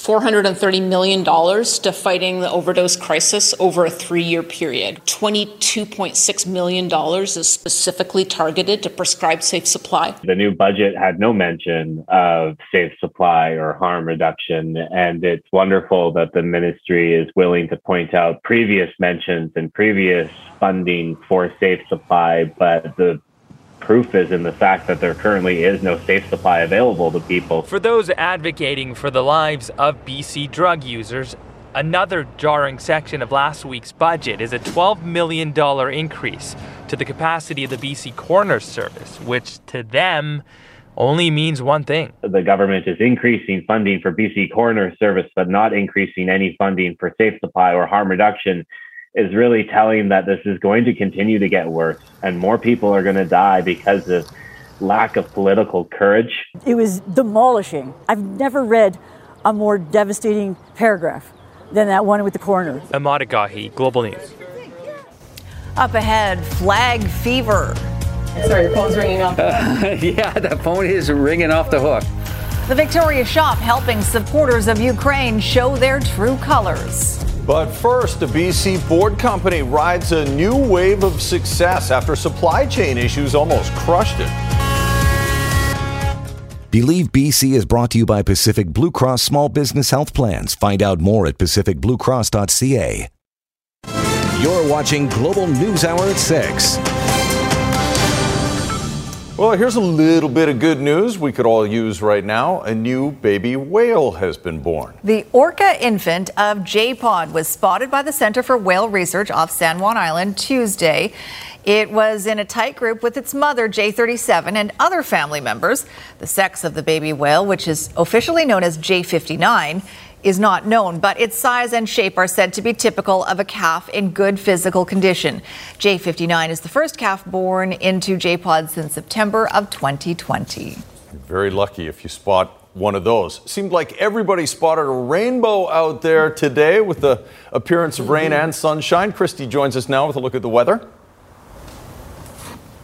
$430 0.01 0.87
million 0.87 1.23
to 1.23 1.91
fighting 1.91 2.39
the 2.39 2.49
overdose 2.49 2.95
crisis 2.95 3.53
over 3.59 3.85
a 3.85 3.89
three 3.89 4.23
year 4.23 4.41
period. 4.41 4.97
$22.6 5.05 6.47
million 6.47 6.85
is 6.85 7.49
specifically 7.49 8.25
targeted 8.25 8.81
to 8.81 8.89
prescribe 8.89 9.43
safe 9.43 9.67
supply. 9.67 10.15
The 10.23 10.35
new 10.35 10.51
budget 10.51 10.97
had 10.97 11.19
no 11.19 11.33
mention 11.33 12.03
of 12.07 12.57
safe 12.73 12.93
supply 12.99 13.49
or 13.49 13.73
harm 13.73 14.05
reduction. 14.05 14.77
And 14.77 15.23
it's 15.23 15.47
wonderful 15.53 16.11
that 16.13 16.33
the 16.33 16.41
ministry 16.41 17.13
is 17.13 17.29
willing 17.35 17.69
to 17.69 17.77
point 17.77 18.13
out 18.13 18.41
previous 18.43 18.89
mentions 18.99 19.51
and 19.55 19.71
previous 19.73 20.29
funding 20.59 21.15
for 21.27 21.53
safe 21.59 21.81
supply, 21.89 22.45
but 22.57 22.95
the 22.97 23.21
proof 23.91 24.15
is 24.15 24.31
in 24.31 24.41
the 24.43 24.53
fact 24.53 24.87
that 24.87 25.01
there 25.01 25.13
currently 25.13 25.65
is 25.65 25.83
no 25.83 25.99
safe 26.05 26.25
supply 26.29 26.61
available 26.61 27.11
to 27.11 27.19
people. 27.19 27.61
For 27.63 27.77
those 27.77 28.09
advocating 28.11 28.95
for 28.95 29.11
the 29.11 29.21
lives 29.21 29.69
of 29.71 30.05
BC 30.05 30.49
drug 30.49 30.85
users, 30.85 31.35
another 31.75 32.25
jarring 32.37 32.79
section 32.79 33.21
of 33.21 33.33
last 33.33 33.65
week's 33.65 33.91
budget 33.91 34.39
is 34.39 34.53
a 34.53 34.59
$12 34.59 35.03
million 35.03 35.49
increase 35.93 36.55
to 36.87 36.95
the 36.95 37.03
capacity 37.03 37.65
of 37.65 37.69
the 37.69 37.75
BC 37.75 38.15
Coroner 38.15 38.61
Service, 38.61 39.19
which 39.19 39.59
to 39.65 39.83
them 39.83 40.43
only 40.95 41.29
means 41.29 41.61
one 41.61 41.83
thing. 41.83 42.13
The 42.21 42.43
government 42.43 42.87
is 42.87 42.95
increasing 43.01 43.65
funding 43.67 43.99
for 43.99 44.13
BC 44.13 44.53
Coroner 44.53 44.95
Service, 44.99 45.29
but 45.35 45.49
not 45.49 45.73
increasing 45.73 46.29
any 46.29 46.55
funding 46.57 46.95
for 46.97 47.13
safe 47.17 47.33
supply 47.41 47.73
or 47.73 47.85
harm 47.87 48.09
reduction 48.09 48.65
is 49.13 49.33
really 49.35 49.65
telling 49.65 50.09
that 50.09 50.25
this 50.25 50.39
is 50.45 50.57
going 50.59 50.85
to 50.85 50.93
continue 50.93 51.39
to 51.39 51.49
get 51.49 51.67
worse 51.67 51.97
and 52.23 52.39
more 52.39 52.57
people 52.57 52.89
are 52.89 53.03
going 53.03 53.15
to 53.15 53.25
die 53.25 53.61
because 53.61 54.07
of 54.07 54.29
lack 54.79 55.15
of 55.15 55.31
political 55.33 55.85
courage. 55.85 56.45
It 56.65 56.75
was 56.75 57.01
demolishing. 57.01 57.93
I've 58.07 58.23
never 58.23 58.63
read 58.63 58.97
a 59.43 59.53
more 59.53 59.77
devastating 59.77 60.55
paragraph 60.75 61.31
than 61.71 61.87
that 61.87 62.05
one 62.05 62.23
with 62.23 62.33
the 62.33 62.39
coroner. 62.39 62.79
Emad 62.91 63.21
Agahi, 63.21 63.73
Global 63.75 64.03
News. 64.03 64.33
Up 65.77 65.93
ahead, 65.93 66.43
flag 66.45 67.03
fever. 67.03 67.73
Sorry, 68.45 68.63
your 68.63 68.73
phone's 68.73 68.95
ringing 68.95 69.21
off. 69.21 69.37
Uh, 69.37 69.97
yeah, 70.01 70.33
the 70.33 70.57
phone 70.57 70.85
is 70.85 71.11
ringing 71.11 71.51
off 71.51 71.69
the 71.69 71.79
hook. 71.79 72.03
The 72.67 72.75
Victoria 72.75 73.25
Shop 73.25 73.57
helping 73.57 74.01
supporters 74.01 74.67
of 74.67 74.79
Ukraine 74.79 75.39
show 75.39 75.75
their 75.75 75.99
true 75.99 76.37
colors. 76.37 77.23
But 77.45 77.71
first, 77.71 78.21
a 78.21 78.27
BC 78.27 78.87
board 78.87 79.17
company 79.17 79.61
rides 79.61 80.11
a 80.11 80.25
new 80.35 80.55
wave 80.55 81.03
of 81.03 81.21
success 81.21 81.91
after 81.91 82.15
supply 82.15 82.65
chain 82.65 82.97
issues 82.97 83.33
almost 83.33 83.73
crushed 83.73 84.17
it. 84.19 84.29
Believe 86.71 87.11
BC 87.11 87.53
is 87.53 87.65
brought 87.65 87.91
to 87.91 87.97
you 87.97 88.05
by 88.05 88.21
Pacific 88.21 88.67
Blue 88.69 88.91
Cross 88.91 89.23
Small 89.23 89.49
Business 89.49 89.89
Health 89.89 90.13
Plans. 90.13 90.55
Find 90.55 90.81
out 90.81 91.01
more 91.01 91.27
at 91.27 91.37
pacificbluecross.ca. 91.37 93.09
You're 94.41 94.67
watching 94.69 95.09
Global 95.09 95.47
News 95.47 95.83
Hour 95.83 96.01
at 96.05 96.17
6. 96.17 96.77
Well, 99.37 99.51
here's 99.51 99.77
a 99.77 99.81
little 99.81 100.27
bit 100.27 100.49
of 100.49 100.59
good 100.59 100.81
news 100.81 101.17
we 101.17 101.31
could 101.31 101.45
all 101.45 101.65
use 101.65 102.01
right 102.01 102.23
now. 102.23 102.61
A 102.61 102.75
new 102.75 103.11
baby 103.11 103.55
whale 103.55 104.11
has 104.11 104.37
been 104.37 104.59
born. 104.59 104.93
The 105.05 105.25
orca 105.31 105.83
infant 105.83 106.29
of 106.37 106.65
J-Pod 106.65 107.33
was 107.33 107.47
spotted 107.47 107.89
by 107.89 108.01
the 108.01 108.11
Center 108.11 108.43
for 108.43 108.57
Whale 108.57 108.89
Research 108.89 109.31
off 109.31 109.49
San 109.49 109.79
Juan 109.79 109.95
Island 109.95 110.37
Tuesday. 110.37 111.13
It 111.63 111.91
was 111.91 112.27
in 112.27 112.39
a 112.39 112.45
tight 112.45 112.75
group 112.75 113.01
with 113.01 113.15
its 113.15 113.33
mother, 113.33 113.69
J37, 113.69 114.55
and 114.55 114.73
other 114.79 115.01
family 115.01 115.39
members. 115.39 115.85
The 116.19 116.27
sex 116.27 116.63
of 116.65 116.73
the 116.73 116.83
baby 116.83 117.13
whale, 117.13 117.45
which 117.45 117.69
is 117.69 117.89
officially 117.95 118.43
known 118.45 118.63
as 118.63 118.77
J59, 118.77 119.81
is 120.23 120.39
not 120.39 120.65
known, 120.65 120.99
but 120.99 121.19
its 121.19 121.37
size 121.37 121.73
and 121.73 121.87
shape 121.87 122.17
are 122.17 122.27
said 122.27 122.53
to 122.53 122.61
be 122.61 122.73
typical 122.73 123.23
of 123.25 123.39
a 123.39 123.45
calf 123.45 123.89
in 123.89 124.11
good 124.11 124.39
physical 124.39 124.85
condition. 124.85 125.41
J59 125.79 126.49
is 126.49 126.61
the 126.61 126.69
first 126.69 126.97
calf 126.97 127.25
born 127.25 127.73
into 127.73 128.17
J-Pod 128.17 128.69
since 128.69 128.93
September 128.93 129.47
of 129.49 129.69
2020. 129.69 130.77
Very 131.27 131.49
lucky 131.49 131.87
if 131.87 132.03
you 132.03 132.09
spot 132.09 132.57
one 132.73 132.95
of 132.95 133.03
those. 133.03 133.41
Seemed 133.49 133.71
like 133.71 133.93
everybody 133.97 134.45
spotted 134.45 134.83
a 134.83 134.85
rainbow 134.85 135.69
out 135.69 136.01
there 136.01 136.29
today 136.29 136.79
with 136.81 137.01
the 137.01 137.23
appearance 137.51 137.99
of 137.99 138.09
rain 138.09 138.31
and 138.31 138.55
sunshine. 138.55 139.11
Christy 139.11 139.45
joins 139.45 139.75
us 139.75 139.89
now 139.89 140.07
with 140.07 140.15
a 140.15 140.19
look 140.19 140.35
at 140.35 140.41
the 140.41 140.49
weather. 140.49 140.87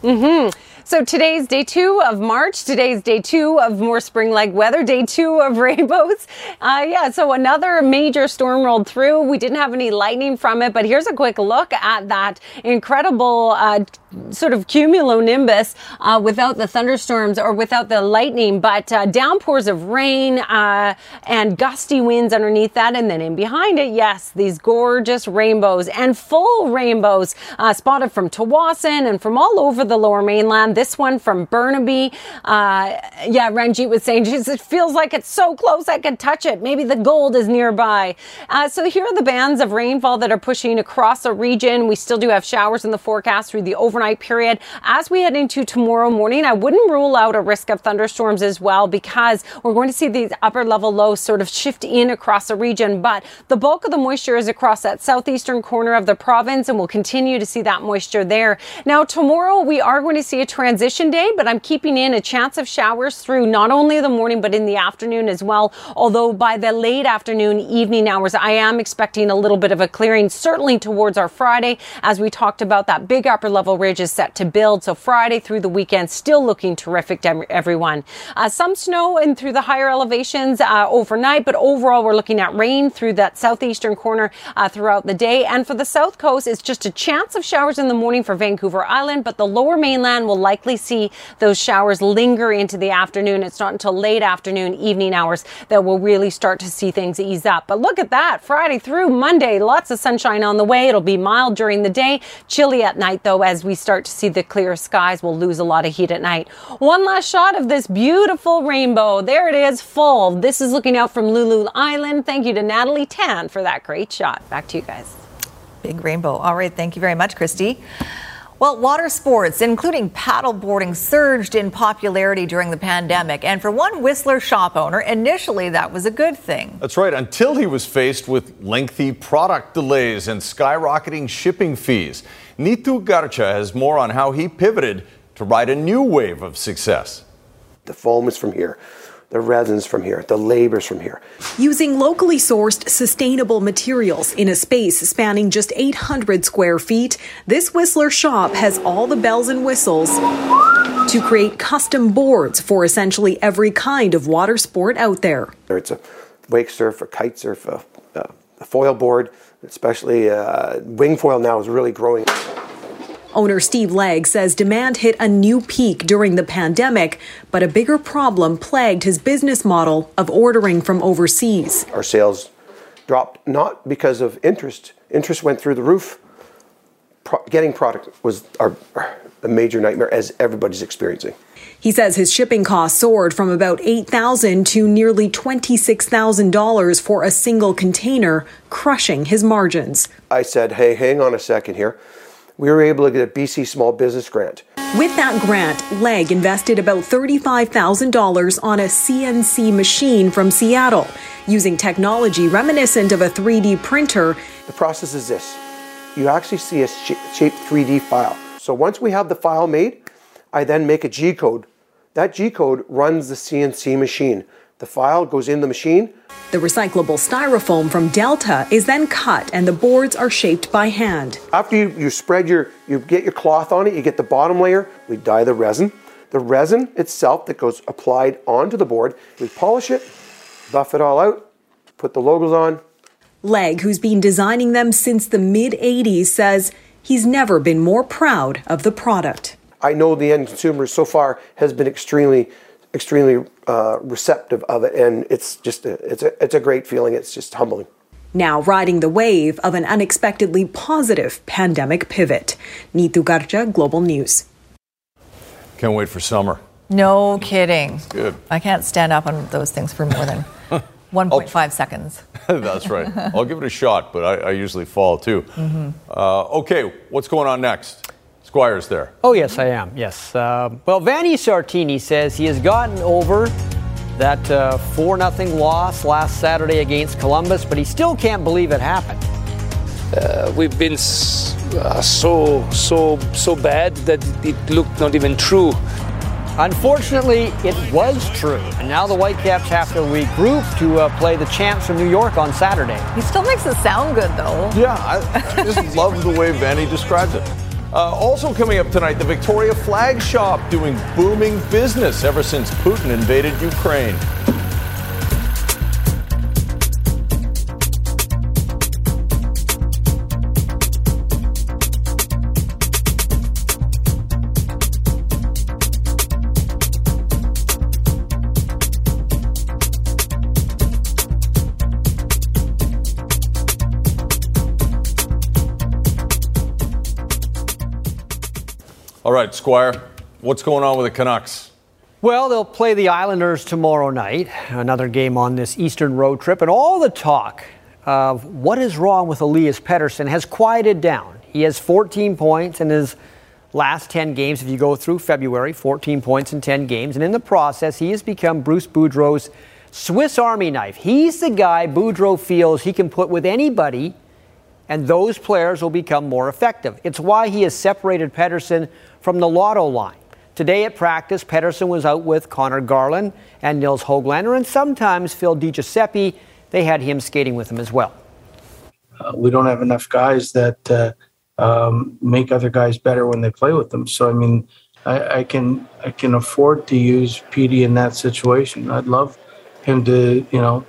Mm-hmm. 0.03 0.49
So 0.87 1.03
today's 1.03 1.47
day 1.47 1.65
two 1.65 2.01
of 2.05 2.21
March. 2.21 2.63
Today's 2.63 3.01
day 3.01 3.19
two 3.19 3.59
of 3.59 3.77
more 3.77 3.99
spring-like 3.99 4.53
weather. 4.53 4.85
Day 4.85 5.05
two 5.05 5.41
of 5.41 5.57
rainbows. 5.57 6.27
Uh, 6.61 6.85
yeah. 6.87 7.11
So 7.11 7.33
another 7.33 7.81
major 7.81 8.29
storm 8.29 8.63
rolled 8.63 8.87
through. 8.87 9.23
We 9.23 9.37
didn't 9.37 9.57
have 9.57 9.73
any 9.73 9.91
lightning 9.91 10.37
from 10.37 10.61
it, 10.61 10.71
but 10.71 10.85
here's 10.85 11.05
a 11.05 11.11
quick 11.11 11.39
look 11.39 11.73
at 11.73 12.07
that 12.07 12.39
incredible 12.63 13.51
uh, 13.57 13.83
sort 14.31 14.53
of 14.53 14.67
cumulonimbus 14.67 15.75
uh, 15.99 16.19
without 16.23 16.57
the 16.57 16.67
thunderstorms 16.67 17.37
or 17.37 17.53
without 17.53 17.89
the 17.89 18.01
lightning, 18.01 18.59
but 18.59 18.91
uh, 18.91 19.05
downpours 19.05 19.67
of 19.67 19.85
rain 19.85 20.39
uh, 20.39 20.93
and 21.23 21.57
gusty 21.57 21.99
winds 21.99 22.33
underneath 22.33 22.73
that, 22.73 22.95
and 22.95 23.09
then 23.09 23.21
in 23.21 23.35
behind 23.35 23.79
it, 23.79 23.93
yes, 23.93 24.31
these 24.35 24.57
gorgeous 24.57 25.27
rainbows 25.27 25.87
and 25.89 26.17
full 26.17 26.69
rainbows 26.69 27.35
uh, 27.59 27.73
spotted 27.73 28.11
from 28.11 28.29
Tsawwassen 28.29 29.09
and 29.09 29.21
from 29.21 29.37
all 29.37 29.59
over 29.59 29.83
the 29.83 29.97
Lower 29.97 30.21
Mainland. 30.21 30.75
This 30.75 30.97
one 30.97 31.19
from 31.19 31.45
Burnaby. 31.45 32.13
Uh, 32.45 32.97
yeah, 33.27 33.49
Ranjit 33.49 33.89
was 33.89 34.03
saying, 34.03 34.25
it 34.25 34.61
feels 34.61 34.93
like 34.93 35.13
it's 35.13 35.29
so 35.29 35.55
close 35.55 35.87
I 35.87 35.99
could 35.99 36.19
touch 36.19 36.45
it. 36.45 36.61
Maybe 36.61 36.83
the 36.83 36.95
gold 36.95 37.35
is 37.35 37.47
nearby. 37.47 38.15
Uh, 38.49 38.69
so 38.69 38.89
here 38.89 39.03
are 39.03 39.15
the 39.15 39.23
bands 39.23 39.59
of 39.61 39.71
rainfall 39.71 40.17
that 40.19 40.31
are 40.31 40.39
pushing 40.39 40.79
across 40.79 41.23
the 41.23 41.33
region. 41.33 41.87
We 41.87 41.95
still 41.95 42.17
do 42.17 42.29
have 42.29 42.45
showers 42.45 42.85
in 42.85 42.91
the 42.91 42.97
forecast 42.97 43.51
through 43.51 43.63
the 43.63 43.75
overnight 43.97 44.19
period. 44.19 44.59
As 44.83 45.09
we 45.09 45.21
head 45.21 45.35
into 45.35 45.65
tomorrow 45.65 46.11
morning, 46.11 46.45
I 46.45 46.53
wouldn't 46.53 46.91
rule 46.91 47.15
out 47.15 47.35
a 47.35 47.41
risk 47.41 47.71
of 47.71 47.81
thunderstorms 47.81 48.43
as 48.43 48.61
well 48.61 48.85
because 48.85 49.43
we're 49.63 49.73
going 49.73 49.89
to 49.89 49.93
see 49.93 50.07
these 50.07 50.31
upper 50.43 50.63
level 50.63 50.93
lows 50.93 51.19
sort 51.19 51.41
of 51.41 51.49
shift 51.49 51.83
in 51.83 52.11
across 52.11 52.47
the 52.49 52.55
region. 52.55 53.01
But 53.01 53.25
the 53.47 53.57
bulk 53.57 53.85
of 53.85 53.91
the 53.91 53.97
moisture 53.97 54.37
is 54.37 54.47
across 54.47 54.83
that 54.83 55.01
southeastern 55.01 55.63
corner 55.63 55.95
of 55.95 56.05
the 56.05 56.13
province, 56.13 56.69
and 56.69 56.77
we'll 56.77 56.87
continue 56.87 57.39
to 57.39 57.45
see 57.45 57.63
that 57.63 57.81
moisture 57.81 58.23
there. 58.23 58.59
Now, 58.85 59.03
tomorrow 59.03 59.61
we 59.61 59.81
are 59.81 59.99
going 59.99 60.15
to 60.15 60.21
see 60.21 60.41
a 60.41 60.45
transition 60.45 61.09
day, 61.09 61.31
but 61.35 61.47
I'm 61.47 61.59
keeping 61.59 61.97
in 61.97 62.13
a 62.13 62.21
chance 62.21 62.59
of 62.59 62.67
showers 62.67 63.17
through 63.17 63.47
not 63.47 63.71
only 63.71 63.99
the 63.99 64.09
morning 64.09 64.41
but 64.41 64.53
in 64.53 64.67
the 64.67 64.75
afternoon 64.75 65.27
as 65.27 65.41
well. 65.41 65.73
Although 65.95 66.33
by 66.33 66.57
the 66.57 66.71
late 66.71 67.07
afternoon, 67.07 67.61
evening 67.61 68.07
hours, 68.07 68.35
I 68.35 68.51
am 68.51 68.79
expecting 68.79 69.31
a 69.31 69.35
little 69.35 69.57
bit 69.57 69.71
of 69.71 69.81
a 69.81 69.87
clearing, 69.87 70.29
certainly 70.29 70.77
towards 70.77 71.17
our 71.17 71.27
Friday. 71.27 71.79
As 72.03 72.19
we 72.19 72.29
talked 72.29 72.61
about, 72.61 72.85
that 72.85 73.07
big 73.07 73.25
upper 73.25 73.49
level 73.49 73.75
ridge 73.87 73.99
is 73.99 74.11
set 74.11 74.35
to 74.35 74.45
build. 74.45 74.83
So 74.83 74.93
Friday 74.93 75.39
through 75.39 75.61
the 75.61 75.73
weekend, 75.79 76.09
still 76.09 76.45
looking 76.45 76.75
terrific 76.75 77.21
to 77.21 77.45
everyone. 77.49 78.03
Uh, 78.35 78.49
some 78.49 78.75
snow 78.75 79.17
in 79.17 79.35
through 79.35 79.53
the 79.53 79.61
higher 79.71 79.89
elevations 79.89 80.59
uh, 80.61 80.87
overnight, 80.89 81.45
but 81.45 81.55
overall 81.55 82.03
we're 82.03 82.15
looking 82.15 82.39
at 82.39 82.53
rain 82.53 82.89
through 82.89 83.13
that 83.13 83.37
southeastern 83.37 83.95
corner 83.95 84.31
uh, 84.55 84.67
throughout 84.69 85.05
the 85.05 85.13
day. 85.13 85.45
And 85.45 85.65
for 85.65 85.73
the 85.73 85.85
south 85.85 86.17
coast, 86.17 86.45
it's 86.45 86.61
just 86.61 86.85
a 86.85 86.91
chance 86.91 87.35
of 87.35 87.43
showers 87.43 87.79
in 87.79 87.87
the 87.87 87.93
morning 88.03 88.23
for 88.23 88.35
Vancouver 88.35 88.85
Island, 88.85 89.23
but 89.23 89.37
the 89.37 89.47
lower 89.47 89.77
mainland 89.77 90.27
will 90.27 90.35
likely 90.35 90.57
likely 90.57 90.75
see 90.75 91.11
those 91.39 91.57
showers 91.57 92.01
linger 92.01 92.51
into 92.51 92.77
the 92.77 92.89
afternoon. 92.89 93.43
It's 93.43 93.59
not 93.59 93.71
until 93.71 93.93
late 93.93 94.23
afternoon, 94.23 94.73
evening 94.73 95.13
hours 95.13 95.45
that 95.69 95.83
we'll 95.83 95.99
really 95.99 96.29
start 96.29 96.59
to 96.61 96.69
see 96.69 96.91
things 96.91 97.19
ease 97.19 97.45
up. 97.45 97.67
But 97.67 97.79
look 97.79 97.99
at 97.99 98.09
that. 98.09 98.43
Friday 98.43 98.79
through 98.79 99.09
Monday, 99.09 99.59
lots 99.59 99.91
of 99.91 99.99
sunshine 99.99 100.43
on 100.43 100.57
the 100.57 100.63
way. 100.63 100.89
It'll 100.89 100.99
be 100.99 101.17
mild 101.17 101.55
during 101.55 101.83
the 101.83 101.89
day, 101.89 102.21
chilly 102.47 102.81
at 102.83 102.97
night, 102.97 103.23
though, 103.23 103.43
as 103.43 103.63
we 103.63 103.75
start 103.77 104.05
to 104.05 104.11
see 104.11 104.27
the 104.29 104.43
clear 104.43 104.75
skies. 104.75 105.23
We'll 105.23 105.37
lose 105.37 105.59
a 105.59 105.63
lot 105.63 105.85
of 105.85 105.95
heat 105.95 106.11
at 106.11 106.21
night. 106.21 106.49
One 106.79 107.05
last 107.05 107.29
shot 107.29 107.57
of 107.57 107.69
this 107.69 107.87
beautiful 107.87 108.63
rainbow. 108.63 109.21
There 109.21 109.47
it 109.47 109.55
is, 109.55 109.81
full. 109.81 110.31
This 110.31 110.59
is 110.59 110.71
looking 110.71 110.97
out 110.97 111.13
from 111.13 111.27
Lulu 111.27 111.69
Island. 111.73 112.25
Thank 112.25 112.45
you 112.45 112.53
to 112.53 112.63
Natalie 112.63 113.05
Tan 113.05 113.47
for 113.47 113.63
that 113.63 113.83
great 113.83 114.11
shot. 114.11 114.47
Back 114.49 114.67
to 114.69 114.77
you 114.77 114.83
guys. 114.83 115.15
Big 115.83 116.03
rainbow. 116.03 116.35
All 116.35 116.55
right. 116.55 116.73
Thank 116.73 116.95
you 116.95 116.99
very 116.99 117.15
much, 117.15 117.35
Christy. 117.35 117.79
Well, 118.59 118.79
water 118.79 119.07
sports, 119.07 119.61
including 119.61 120.09
paddleboarding, 120.09 120.95
surged 120.95 121.53
in 121.53 121.69
popularity 121.69 122.47
during 122.47 122.71
the 122.71 122.77
pandemic. 122.77 123.43
And 123.43 123.61
for 123.61 123.69
one 123.69 124.01
Whistler 124.01 124.39
shop 124.39 124.75
owner, 124.75 124.99
initially 124.99 125.69
that 125.69 125.91
was 125.91 126.07
a 126.07 126.11
good 126.11 126.35
thing. 126.35 126.75
That's 126.81 126.97
right, 126.97 127.13
until 127.13 127.55
he 127.55 127.67
was 127.67 127.85
faced 127.85 128.27
with 128.27 128.59
lengthy 128.63 129.11
product 129.11 129.75
delays 129.75 130.27
and 130.27 130.41
skyrocketing 130.41 131.29
shipping 131.29 131.75
fees. 131.75 132.23
Neetu 132.57 133.03
Garcha 133.03 133.53
has 133.53 133.75
more 133.75 133.97
on 133.97 134.11
how 134.11 134.31
he 134.31 134.47
pivoted 134.47 135.05
to 135.35 135.43
ride 135.43 135.69
a 135.69 135.75
new 135.75 136.01
wave 136.01 136.41
of 136.41 136.57
success. 136.57 137.23
The 137.85 137.93
foam 137.93 138.27
is 138.27 138.37
from 138.37 138.53
here 138.53 138.77
the 139.29 139.39
resins 139.41 139.85
from 139.85 140.03
here, 140.03 140.23
the 140.27 140.37
labors 140.37 140.85
from 140.85 141.01
here. 141.01 141.21
Using 141.57 141.99
locally 141.99 142.37
sourced, 142.37 142.87
sustainable 142.87 143.59
materials 143.59 144.33
in 144.33 144.47
a 144.47 144.55
space 144.55 144.99
spanning 145.01 145.49
just 145.49 145.73
800 145.75 146.45
square 146.45 146.79
feet, 146.79 147.17
this 147.45 147.73
Whistler 147.73 148.09
shop 148.09 148.53
has 148.53 148.79
all 148.79 149.05
the 149.05 149.17
bells 149.17 149.49
and 149.49 149.65
whistles 149.65 150.09
to 151.11 151.21
create 151.21 151.59
custom 151.59 152.13
boards 152.13 152.61
for 152.61 152.85
essentially 152.85 153.41
every 153.41 153.71
kind 153.71 154.13
of 154.13 154.27
water 154.27 154.57
sport 154.57 154.95
out 154.97 155.21
there. 155.21 155.49
It's 155.69 155.91
a 155.91 155.99
wake 156.47 156.69
surf, 156.69 157.01
a 157.01 157.07
kite 157.07 157.37
surf, 157.37 157.65
a, 157.65 157.83
a 158.15 158.65
foil 158.65 158.93
board, 158.93 159.29
especially 159.67 160.29
uh, 160.29 160.79
wing 160.81 161.17
foil 161.17 161.39
now 161.39 161.59
is 161.59 161.67
really 161.67 161.91
growing. 161.91 162.25
Owner 163.33 163.59
Steve 163.59 163.91
Legg 163.91 164.25
says 164.25 164.55
demand 164.55 164.97
hit 164.97 165.15
a 165.19 165.27
new 165.27 165.61
peak 165.61 166.07
during 166.07 166.35
the 166.35 166.43
pandemic, 166.43 167.19
but 167.51 167.61
a 167.61 167.67
bigger 167.67 167.99
problem 167.99 168.57
plagued 168.57 169.03
his 169.03 169.19
business 169.19 169.63
model 169.63 170.11
of 170.17 170.29
ordering 170.29 170.81
from 170.81 171.03
overseas. 171.03 171.85
Our 171.93 172.01
sales 172.01 172.49
dropped 173.05 173.47
not 173.47 173.87
because 173.87 174.21
of 174.21 174.39
interest, 174.43 174.93
interest 175.09 175.43
went 175.43 175.61
through 175.61 175.75
the 175.75 175.83
roof. 175.83 176.19
Pro- 177.23 177.43
getting 177.49 177.73
product 177.73 178.09
was 178.23 178.43
our, 178.59 178.75
a 179.43 179.47
major 179.47 179.79
nightmare, 179.79 180.11
as 180.11 180.33
everybody's 180.39 180.81
experiencing. 180.81 181.35
He 181.87 181.93
says 181.93 182.17
his 182.17 182.33
shipping 182.33 182.65
costs 182.65 182.99
soared 182.99 183.33
from 183.33 183.49
about 183.49 183.79
8,000 183.81 184.67
to 184.67 184.89
nearly 184.89 185.29
$26,000 185.29 187.01
for 187.01 187.23
a 187.23 187.31
single 187.31 187.73
container, 187.73 188.45
crushing 188.69 189.23
his 189.23 189.41
margins. 189.41 190.09
I 190.29 190.41
said, 190.41 190.73
hey, 190.73 190.95
hang 190.95 191.21
on 191.21 191.33
a 191.33 191.39
second 191.39 191.75
here 191.75 191.97
we 192.57 192.69
were 192.69 192.81
able 192.81 193.05
to 193.05 193.11
get 193.11 193.21
a 193.21 193.31
BC 193.31 193.65
Small 193.65 193.93
Business 193.93 194.27
Grant. 194.27 194.63
With 194.97 195.15
that 195.15 195.41
grant, 195.45 195.81
Legg 196.01 196.31
invested 196.31 196.77
about 196.77 197.03
$35,000 197.05 198.59
on 198.61 198.79
a 198.81 198.83
CNC 198.83 199.73
machine 199.73 200.29
from 200.29 200.51
Seattle, 200.51 201.07
using 201.47 201.77
technology 201.77 202.49
reminiscent 202.49 203.13
of 203.13 203.21
a 203.21 203.29
3D 203.29 203.81
printer. 203.81 204.35
The 204.65 204.73
process 204.73 205.13
is 205.13 205.29
this 205.29 205.55
you 206.17 206.27
actually 206.27 206.57
see 206.57 206.81
a 206.81 206.87
shaped 206.87 207.55
3D 207.69 208.01
file. 208.01 208.35
So 208.59 208.73
once 208.73 208.99
we 208.99 209.11
have 209.11 209.29
the 209.29 209.35
file 209.35 209.67
made, 209.67 210.01
I 210.51 210.65
then 210.65 210.85
make 210.85 211.05
a 211.05 211.09
G 211.09 211.33
code. 211.33 211.65
That 212.17 212.33
G 212.33 212.49
code 212.49 212.83
runs 212.89 213.29
the 213.29 213.35
CNC 213.35 213.95
machine. 213.95 214.43
The 214.79 214.87
file 214.87 215.23
goes 215.23 215.47
in 215.47 215.61
the 215.61 215.67
machine. 215.67 216.11
The 216.49 216.57
recyclable 216.57 217.19
styrofoam 217.19 217.91
from 217.91 218.07
Delta 218.09 218.67
is 218.71 218.87
then 218.87 219.05
cut 219.05 219.51
and 219.53 219.67
the 219.67 219.71
boards 219.71 220.15
are 220.15 220.31
shaped 220.31 220.71
by 220.71 220.89
hand. 220.89 221.37
After 221.53 221.75
you, 221.75 221.89
you 221.89 222.09
spread 222.09 222.49
your, 222.49 222.71
you 222.87 222.97
get 222.97 223.21
your 223.21 223.33
cloth 223.33 223.71
on 223.71 223.85
it, 223.85 223.93
you 223.93 224.01
get 224.01 224.17
the 224.17 224.23
bottom 224.23 224.59
layer, 224.59 224.89
we 225.07 225.17
dye 225.17 225.43
the 225.43 225.53
resin. 225.53 225.91
The 226.31 226.39
resin 226.39 226.89
itself 226.95 227.45
that 227.45 227.59
goes 227.59 227.83
applied 227.87 228.39
onto 228.47 228.77
the 228.77 228.85
board, 228.85 229.13
we 229.39 229.47
polish 229.49 229.91
it, 229.91 230.01
buff 230.71 230.95
it 230.95 231.01
all 231.01 231.19
out, 231.19 231.51
put 231.97 232.15
the 232.15 232.19
logos 232.19 232.51
on. 232.51 232.79
Legg, 233.43 233.81
who's 233.81 233.99
been 233.99 234.19
designing 234.19 234.71
them 234.71 234.91
since 234.91 235.27
the 235.27 235.37
mid 235.37 235.73
80s, 235.73 236.25
says 236.25 236.71
he's 236.99 237.27
never 237.27 237.59
been 237.59 237.77
more 237.77 238.03
proud 238.03 238.63
of 238.65 238.81
the 238.81 238.91
product. 238.91 239.55
I 239.81 239.93
know 239.93 240.15
the 240.15 240.31
end 240.31 240.47
consumer 240.47 240.87
so 240.87 241.05
far 241.05 241.39
has 241.55 241.73
been 241.73 241.87
extremely 241.87 242.49
extremely 242.93 243.45
uh, 243.67 243.99
receptive 244.01 244.63
of 244.69 244.83
it, 244.83 244.95
and 244.95 245.25
it's 245.29 245.57
just 245.57 245.85
a, 245.85 245.93
it's 246.11 246.23
a 246.23 246.43
it's 246.43 246.55
a 246.55 246.59
great 246.59 246.87
feeling. 246.87 247.13
It's 247.13 247.33
just 247.33 247.53
humbling. 247.53 247.87
Now 248.33 248.61
riding 248.61 248.99
the 248.99 249.09
wave 249.09 249.59
of 249.59 249.73
an 249.73 249.85
unexpectedly 249.85 250.65
positive 250.65 251.43
pandemic 251.45 252.09
pivot. 252.09 252.55
Neetu 252.93 253.23
Garcha, 253.23 253.71
Global 253.71 254.01
News. 254.01 254.45
Can't 255.77 255.93
wait 255.93 256.09
for 256.09 256.19
summer. 256.19 256.59
No 256.89 257.37
kidding. 257.39 257.99
Good. 258.09 258.35
I 258.49 258.59
can't 258.59 258.83
stand 258.83 259.11
up 259.13 259.27
on 259.27 259.45
those 259.47 259.71
things 259.71 259.93
for 259.93 260.05
more 260.05 260.25
than 260.25 260.45
1.5 261.13 261.71
seconds. 261.71 262.23
That's 262.47 262.89
right. 262.89 263.07
I'll 263.33 263.45
give 263.45 263.57
it 263.57 263.63
a 263.63 263.69
shot, 263.69 264.11
but 264.13 264.23
I, 264.23 264.49
I 264.49 264.51
usually 264.51 264.85
fall 264.85 265.17
too. 265.17 265.41
Mhm. 265.55 265.93
Uh, 266.09 266.43
okay, 266.59 266.93
what's 267.09 267.27
going 267.27 267.47
on 267.47 267.61
next? 267.61 268.11
Squire's 268.47 268.87
there. 268.87 269.11
Oh, 269.25 269.33
yes, 269.33 269.59
I 269.59 269.65
am. 269.65 269.91
Yes. 269.93 270.33
Uh, 270.33 270.69
well, 270.85 271.01
Vanni 271.01 271.35
Sartini 271.35 271.99
says 271.99 272.37
he 272.37 272.45
has 272.45 272.61
gotten 272.61 272.97
over 272.99 273.47
that 274.17 274.49
uh, 274.49 274.77
4 274.77 275.19
0 275.19 275.49
loss 275.57 276.05
last 276.05 276.39
Saturday 276.39 276.79
against 276.79 277.19
Columbus, 277.19 277.65
but 277.65 277.77
he 277.77 277.83
still 277.83 278.15
can't 278.15 278.45
believe 278.45 278.71
it 278.71 278.79
happened. 278.79 279.21
Uh, 280.15 280.53
we've 280.55 280.79
been 280.79 280.93
uh, 280.93 282.01
so, 282.01 282.65
so, 282.71 283.19
so 283.33 283.53
bad 283.53 283.97
that 284.07 284.25
it 284.45 284.55
looked 284.69 284.97
not 284.97 285.13
even 285.13 285.35
true. 285.35 285.73
Unfortunately, 286.57 287.51
it 287.65 287.75
was 287.93 288.29
true. 288.39 288.61
And 288.79 288.87
now 288.87 289.07
the 289.07 289.13
Whitecaps 289.13 289.67
have 289.67 289.91
to 289.91 289.99
regroup 289.99 290.63
to 290.79 291.01
uh, 291.01 291.19
play 291.19 291.35
the 291.35 291.45
champs 291.47 291.85
from 291.85 291.97
New 291.97 292.09
York 292.09 292.37
on 292.37 292.53
Saturday. 292.53 292.99
He 293.13 293.21
still 293.21 293.43
makes 293.43 293.65
it 293.65 293.75
sound 293.83 294.15
good, 294.15 294.31
though. 294.37 294.71
Yeah, 294.73 294.95
I, 294.95 295.53
I 295.57 295.63
just 295.65 295.97
love 295.97 296.23
the 296.23 296.29
way 296.29 296.53
Vanni 296.53 296.85
describes 296.85 297.35
it. 297.35 297.43
Uh, 297.97 298.11
also 298.11 298.53
coming 298.53 298.77
up 298.77 298.91
tonight, 298.91 299.15
the 299.15 299.25
Victoria 299.25 299.73
Flag 299.73 300.21
Shop 300.21 300.59
doing 300.69 300.95
booming 301.15 301.59
business 301.71 302.23
ever 302.23 302.43
since 302.43 302.69
Putin 302.85 303.09
invaded 303.09 303.59
Ukraine. 303.59 304.13
Squire, 329.67 330.01
what's 330.39 330.63
going 330.63 330.81
on 330.81 330.95
with 330.97 331.07
the 331.07 331.11
Canucks? 331.11 331.71
Well, 332.21 332.47
they'll 332.47 332.63
play 332.63 332.93
the 332.93 333.09
Islanders 333.09 333.65
tomorrow 333.65 334.09
night, 334.11 334.47
another 334.69 335.09
game 335.09 335.37
on 335.37 335.57
this 335.57 335.77
Eastern 335.77 336.15
road 336.15 336.39
trip, 336.39 336.61
and 336.61 336.71
all 336.71 337.01
the 337.01 337.09
talk 337.09 337.65
of 338.05 338.45
what 338.45 338.77
is 338.77 338.95
wrong 338.95 339.27
with 339.27 339.41
Elias 339.41 339.81
Pettersson 339.81 340.29
has 340.29 340.45
quieted 340.45 341.01
down. 341.01 341.37
He 341.41 341.63
has 341.63 341.77
14 341.79 342.37
points 342.37 342.79
in 342.79 342.89
his 342.89 343.17
last 343.73 344.09
10 344.09 344.35
games. 344.35 344.61
If 344.61 344.69
you 344.69 344.77
go 344.77 344.95
through 344.95 345.19
February, 345.19 345.73
14 345.73 346.21
points 346.21 346.53
in 346.53 346.61
10 346.61 346.87
games, 346.87 347.17
and 347.17 347.23
in 347.23 347.33
the 347.33 347.39
process, 347.41 347.99
he 347.99 348.11
has 348.11 348.23
become 348.23 348.61
Bruce 348.61 348.87
Boudreau's 348.87 349.49
Swiss 349.91 350.39
Army 350.39 350.71
knife. 350.71 350.95
He's 350.95 351.41
the 351.41 351.49
guy 351.49 351.87
Boudreau 351.87 352.39
feels 352.39 352.83
he 352.83 352.93
can 352.93 353.09
put 353.09 353.27
with 353.27 353.45
anybody 353.45 354.13
and 354.89 355.07
those 355.07 355.37
players 355.37 355.81
will 355.81 355.89
become 355.89 356.29
more 356.29 356.49
effective. 356.49 356.99
It's 357.03 357.19
why 357.19 357.49
he 357.49 357.63
has 357.63 357.75
separated 357.75 358.33
Pettersson 358.33 358.89
from 359.21 359.39
the 359.39 359.47
lotto 359.47 359.85
line. 359.87 360.17
Today 360.55 360.85
at 360.85 360.95
practice, 360.95 361.43
Pettersson 361.43 361.87
was 361.87 362.05
out 362.05 362.23
with 362.23 362.49
Connor 362.49 362.81
Garland 362.81 363.33
and 363.61 363.79
Nils 363.79 364.03
Hoglander, 364.03 364.55
and 364.55 364.65
sometimes 364.65 365.33
Phil 365.33 365.55
DiGiuseppe. 365.55 366.33
They 366.69 366.83
had 366.83 367.01
him 367.01 367.19
skating 367.19 367.55
with 367.55 367.69
them 367.69 367.79
as 367.79 367.93
well. 367.93 368.13
Uh, 369.19 369.33
we 369.35 369.49
don't 369.49 369.67
have 369.67 369.81
enough 369.81 370.09
guys 370.09 370.51
that 370.53 370.91
uh, 370.91 371.13
um, 371.57 372.17
make 372.21 372.51
other 372.51 372.69
guys 372.69 372.97
better 372.97 373.27
when 373.27 373.41
they 373.41 373.51
play 373.51 373.73
with 373.73 373.89
them. 373.89 374.07
So 374.07 374.29
I 374.29 374.33
mean, 374.33 374.67
I, 375.05 375.39
I 375.39 375.43
can 375.43 375.87
I 376.03 376.11
can 376.11 376.33
afford 376.33 376.87
to 376.87 376.97
use 376.97 377.43
Petey 377.51 377.83
in 377.83 377.93
that 377.93 378.15
situation. 378.15 378.91
I'd 378.91 379.07
love 379.07 379.37
him 379.83 380.03
to 380.05 380.45
you 380.51 380.61
know 380.61 380.85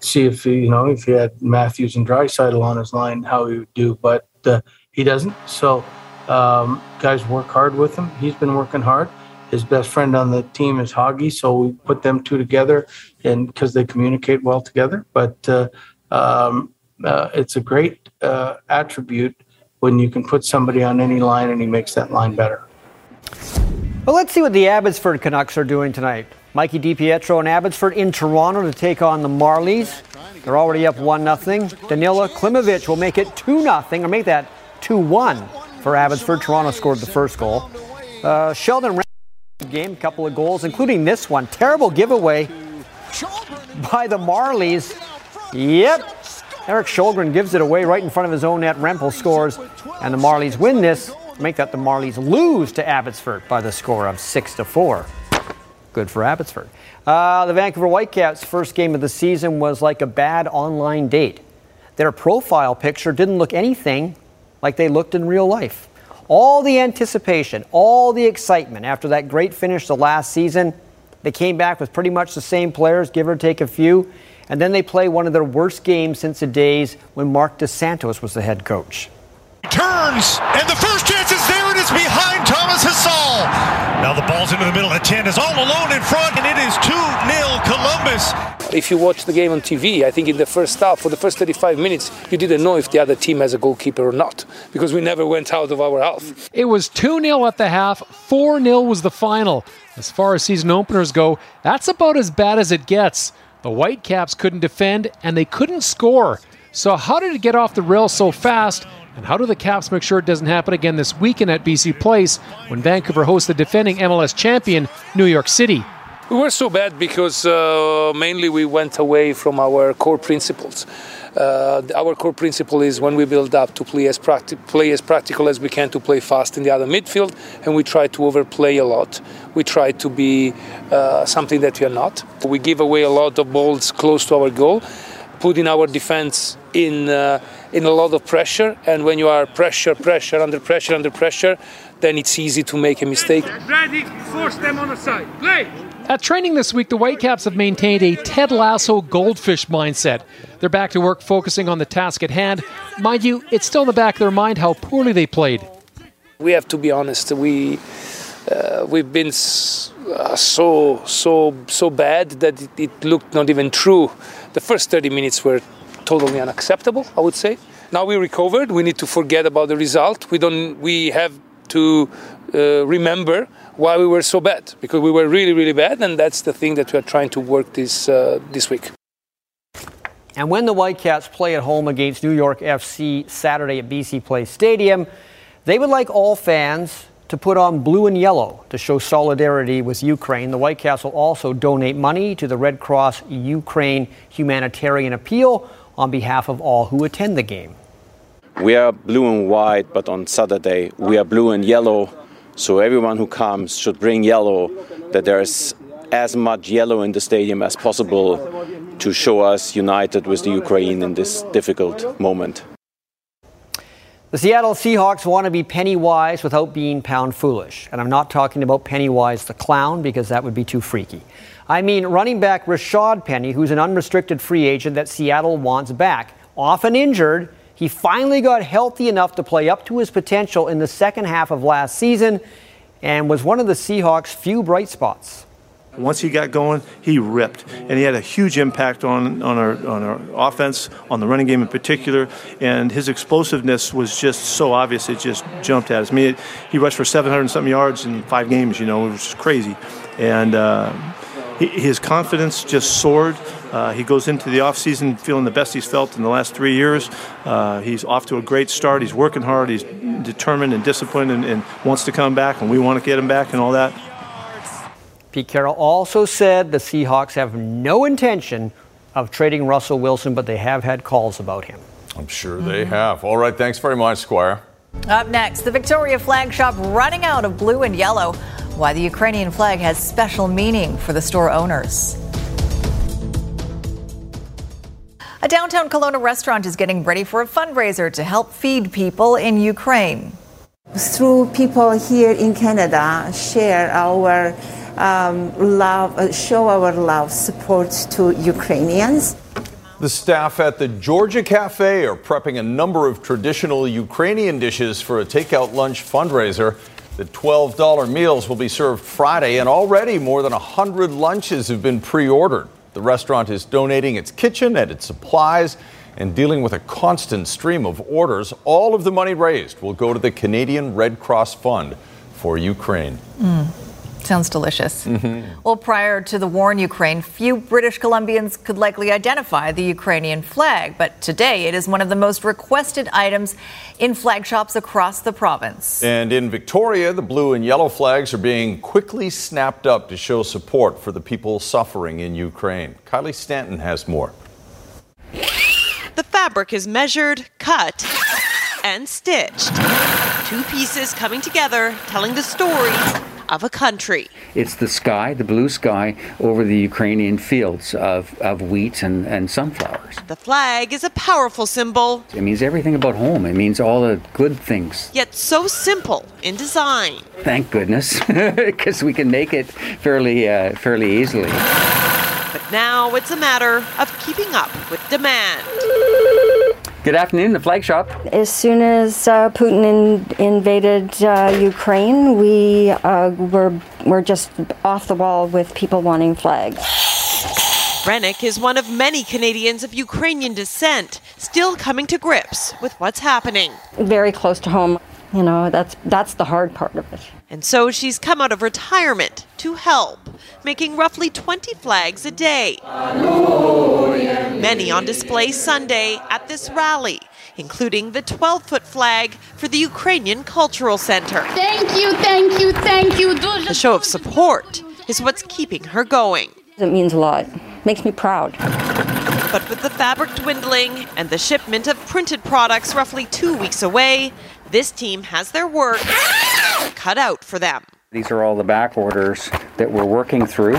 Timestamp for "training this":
146.22-146.72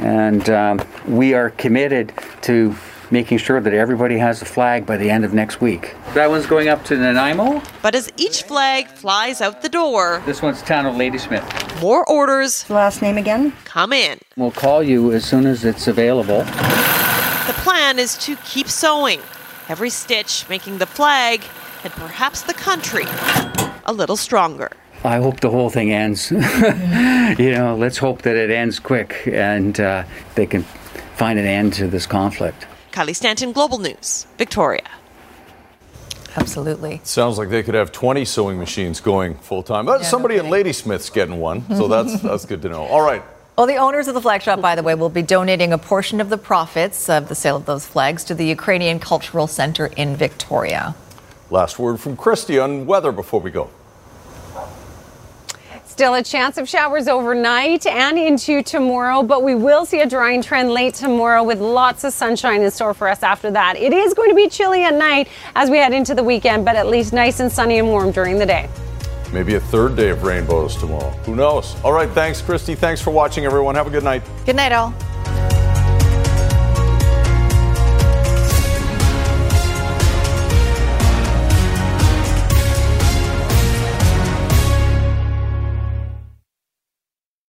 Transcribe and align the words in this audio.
and 0.00 0.48
um, 0.48 0.80
we 1.06 1.34
are 1.34 1.50
committed 1.50 2.12
to 2.42 2.74
making 3.10 3.38
sure 3.38 3.60
that 3.60 3.72
everybody 3.72 4.18
has 4.18 4.42
a 4.42 4.44
flag 4.44 4.86
by 4.86 4.96
the 4.96 5.10
end 5.10 5.24
of 5.24 5.32
next 5.32 5.60
week. 5.60 5.96
That 6.14 6.30
one's 6.30 6.46
going 6.46 6.68
up 6.68 6.84
to 6.84 6.96
Nanaimo. 6.96 7.62
But 7.82 7.94
as 7.94 8.10
each 8.16 8.42
flag 8.42 8.86
flies 8.88 9.40
out 9.40 9.62
the 9.62 9.68
door, 9.68 10.22
this 10.26 10.42
one's 10.42 10.62
town 10.62 10.86
of 10.86 10.96
Ladysmith. 10.96 11.44
More 11.80 12.08
orders. 12.08 12.68
Last 12.70 13.02
name 13.02 13.18
again? 13.18 13.52
Come 13.64 13.92
in. 13.92 14.18
We'll 14.36 14.50
call 14.50 14.82
you 14.82 15.12
as 15.12 15.24
soon 15.24 15.46
as 15.46 15.64
it's 15.64 15.88
available. 15.88 16.44
The 16.44 17.54
plan 17.56 17.98
is 17.98 18.16
to 18.18 18.36
keep 18.36 18.68
sewing, 18.68 19.20
every 19.68 19.90
stitch 19.90 20.48
making 20.48 20.78
the 20.78 20.86
flag 20.86 21.42
and 21.84 21.92
perhaps 21.92 22.42
the 22.42 22.54
country 22.54 23.04
a 23.86 23.92
little 23.92 24.16
stronger. 24.16 24.70
I 25.04 25.18
hope 25.18 25.40
the 25.40 25.50
whole 25.50 25.70
thing 25.70 25.92
ends. 25.92 26.30
you 26.30 26.38
know, 27.52 27.76
let's 27.78 27.98
hope 27.98 28.22
that 28.22 28.36
it 28.36 28.50
ends 28.50 28.78
quick 28.80 29.22
and 29.26 29.78
uh, 29.78 30.04
they 30.34 30.46
can 30.46 30.62
find 31.16 31.38
an 31.38 31.46
end 31.46 31.74
to 31.74 31.86
this 31.86 32.06
conflict. 32.06 32.66
Kylie 32.92 33.14
Stanton, 33.14 33.52
Global 33.52 33.78
News, 33.78 34.26
Victoria. 34.38 34.88
Absolutely. 36.36 37.00
Sounds 37.04 37.38
like 37.38 37.48
they 37.48 37.62
could 37.62 37.74
have 37.74 37.90
20 37.92 38.24
sewing 38.24 38.58
machines 38.58 39.00
going 39.00 39.34
full 39.36 39.62
time. 39.62 39.86
Yeah, 39.86 40.02
somebody 40.02 40.36
in 40.36 40.50
Ladysmith's 40.50 41.10
getting 41.10 41.38
one, 41.38 41.64
so 41.76 41.88
that's 41.88 42.20
that's 42.22 42.44
good 42.44 42.62
to 42.62 42.68
know. 42.68 42.82
All 42.82 43.00
right. 43.00 43.22
Well, 43.56 43.66
the 43.66 43.76
owners 43.76 44.06
of 44.06 44.14
the 44.14 44.20
flag 44.20 44.42
shop, 44.42 44.60
by 44.60 44.76
the 44.76 44.84
way, 44.84 44.94
will 44.94 45.08
be 45.08 45.22
donating 45.22 45.72
a 45.72 45.78
portion 45.78 46.20
of 46.20 46.28
the 46.28 46.38
profits 46.38 47.08
of 47.08 47.28
the 47.28 47.34
sale 47.34 47.56
of 47.56 47.66
those 47.66 47.84
flags 47.84 48.22
to 48.24 48.34
the 48.34 48.46
Ukrainian 48.46 49.00
Cultural 49.00 49.48
Center 49.48 49.86
in 49.96 50.14
Victoria. 50.14 50.94
Last 51.50 51.78
word 51.78 51.98
from 51.98 52.16
Christy 52.16 52.58
on 52.58 52.86
weather 52.86 53.12
before 53.12 53.40
we 53.40 53.50
go. 53.50 53.70
Still 55.86 56.14
a 56.14 56.22
chance 56.22 56.58
of 56.58 56.68
showers 56.68 57.08
overnight 57.08 57.84
and 57.86 58.18
into 58.18 58.62
tomorrow, 58.62 59.22
but 59.22 59.42
we 59.42 59.56
will 59.56 59.84
see 59.84 60.00
a 60.00 60.06
drying 60.06 60.42
trend 60.42 60.70
late 60.70 60.94
tomorrow 60.94 61.42
with 61.42 61.58
lots 61.58 62.04
of 62.04 62.12
sunshine 62.12 62.62
in 62.62 62.70
store 62.70 62.94
for 62.94 63.08
us 63.08 63.22
after 63.24 63.50
that. 63.50 63.76
It 63.76 63.92
is 63.92 64.14
going 64.14 64.30
to 64.30 64.36
be 64.36 64.48
chilly 64.48 64.84
at 64.84 64.94
night 64.94 65.28
as 65.56 65.70
we 65.70 65.78
head 65.78 65.92
into 65.92 66.14
the 66.14 66.22
weekend, 66.22 66.64
but 66.64 66.76
at 66.76 66.86
least 66.86 67.12
nice 67.12 67.40
and 67.40 67.50
sunny 67.50 67.78
and 67.78 67.88
warm 67.88 68.12
during 68.12 68.38
the 68.38 68.46
day. 68.46 68.68
Maybe 69.32 69.54
a 69.54 69.60
third 69.60 69.96
day 69.96 70.10
of 70.10 70.22
rainbows 70.22 70.76
tomorrow. 70.76 71.10
Who 71.24 71.34
knows? 71.34 71.76
All 71.82 71.92
right. 71.92 72.08
Thanks, 72.10 72.40
Christy. 72.40 72.74
Thanks 72.74 73.00
for 73.00 73.10
watching, 73.10 73.44
everyone. 73.44 73.74
Have 73.74 73.86
a 73.86 73.90
good 73.90 74.04
night. 74.04 74.22
Good 74.46 74.56
night, 74.56 74.72
all. 74.72 74.94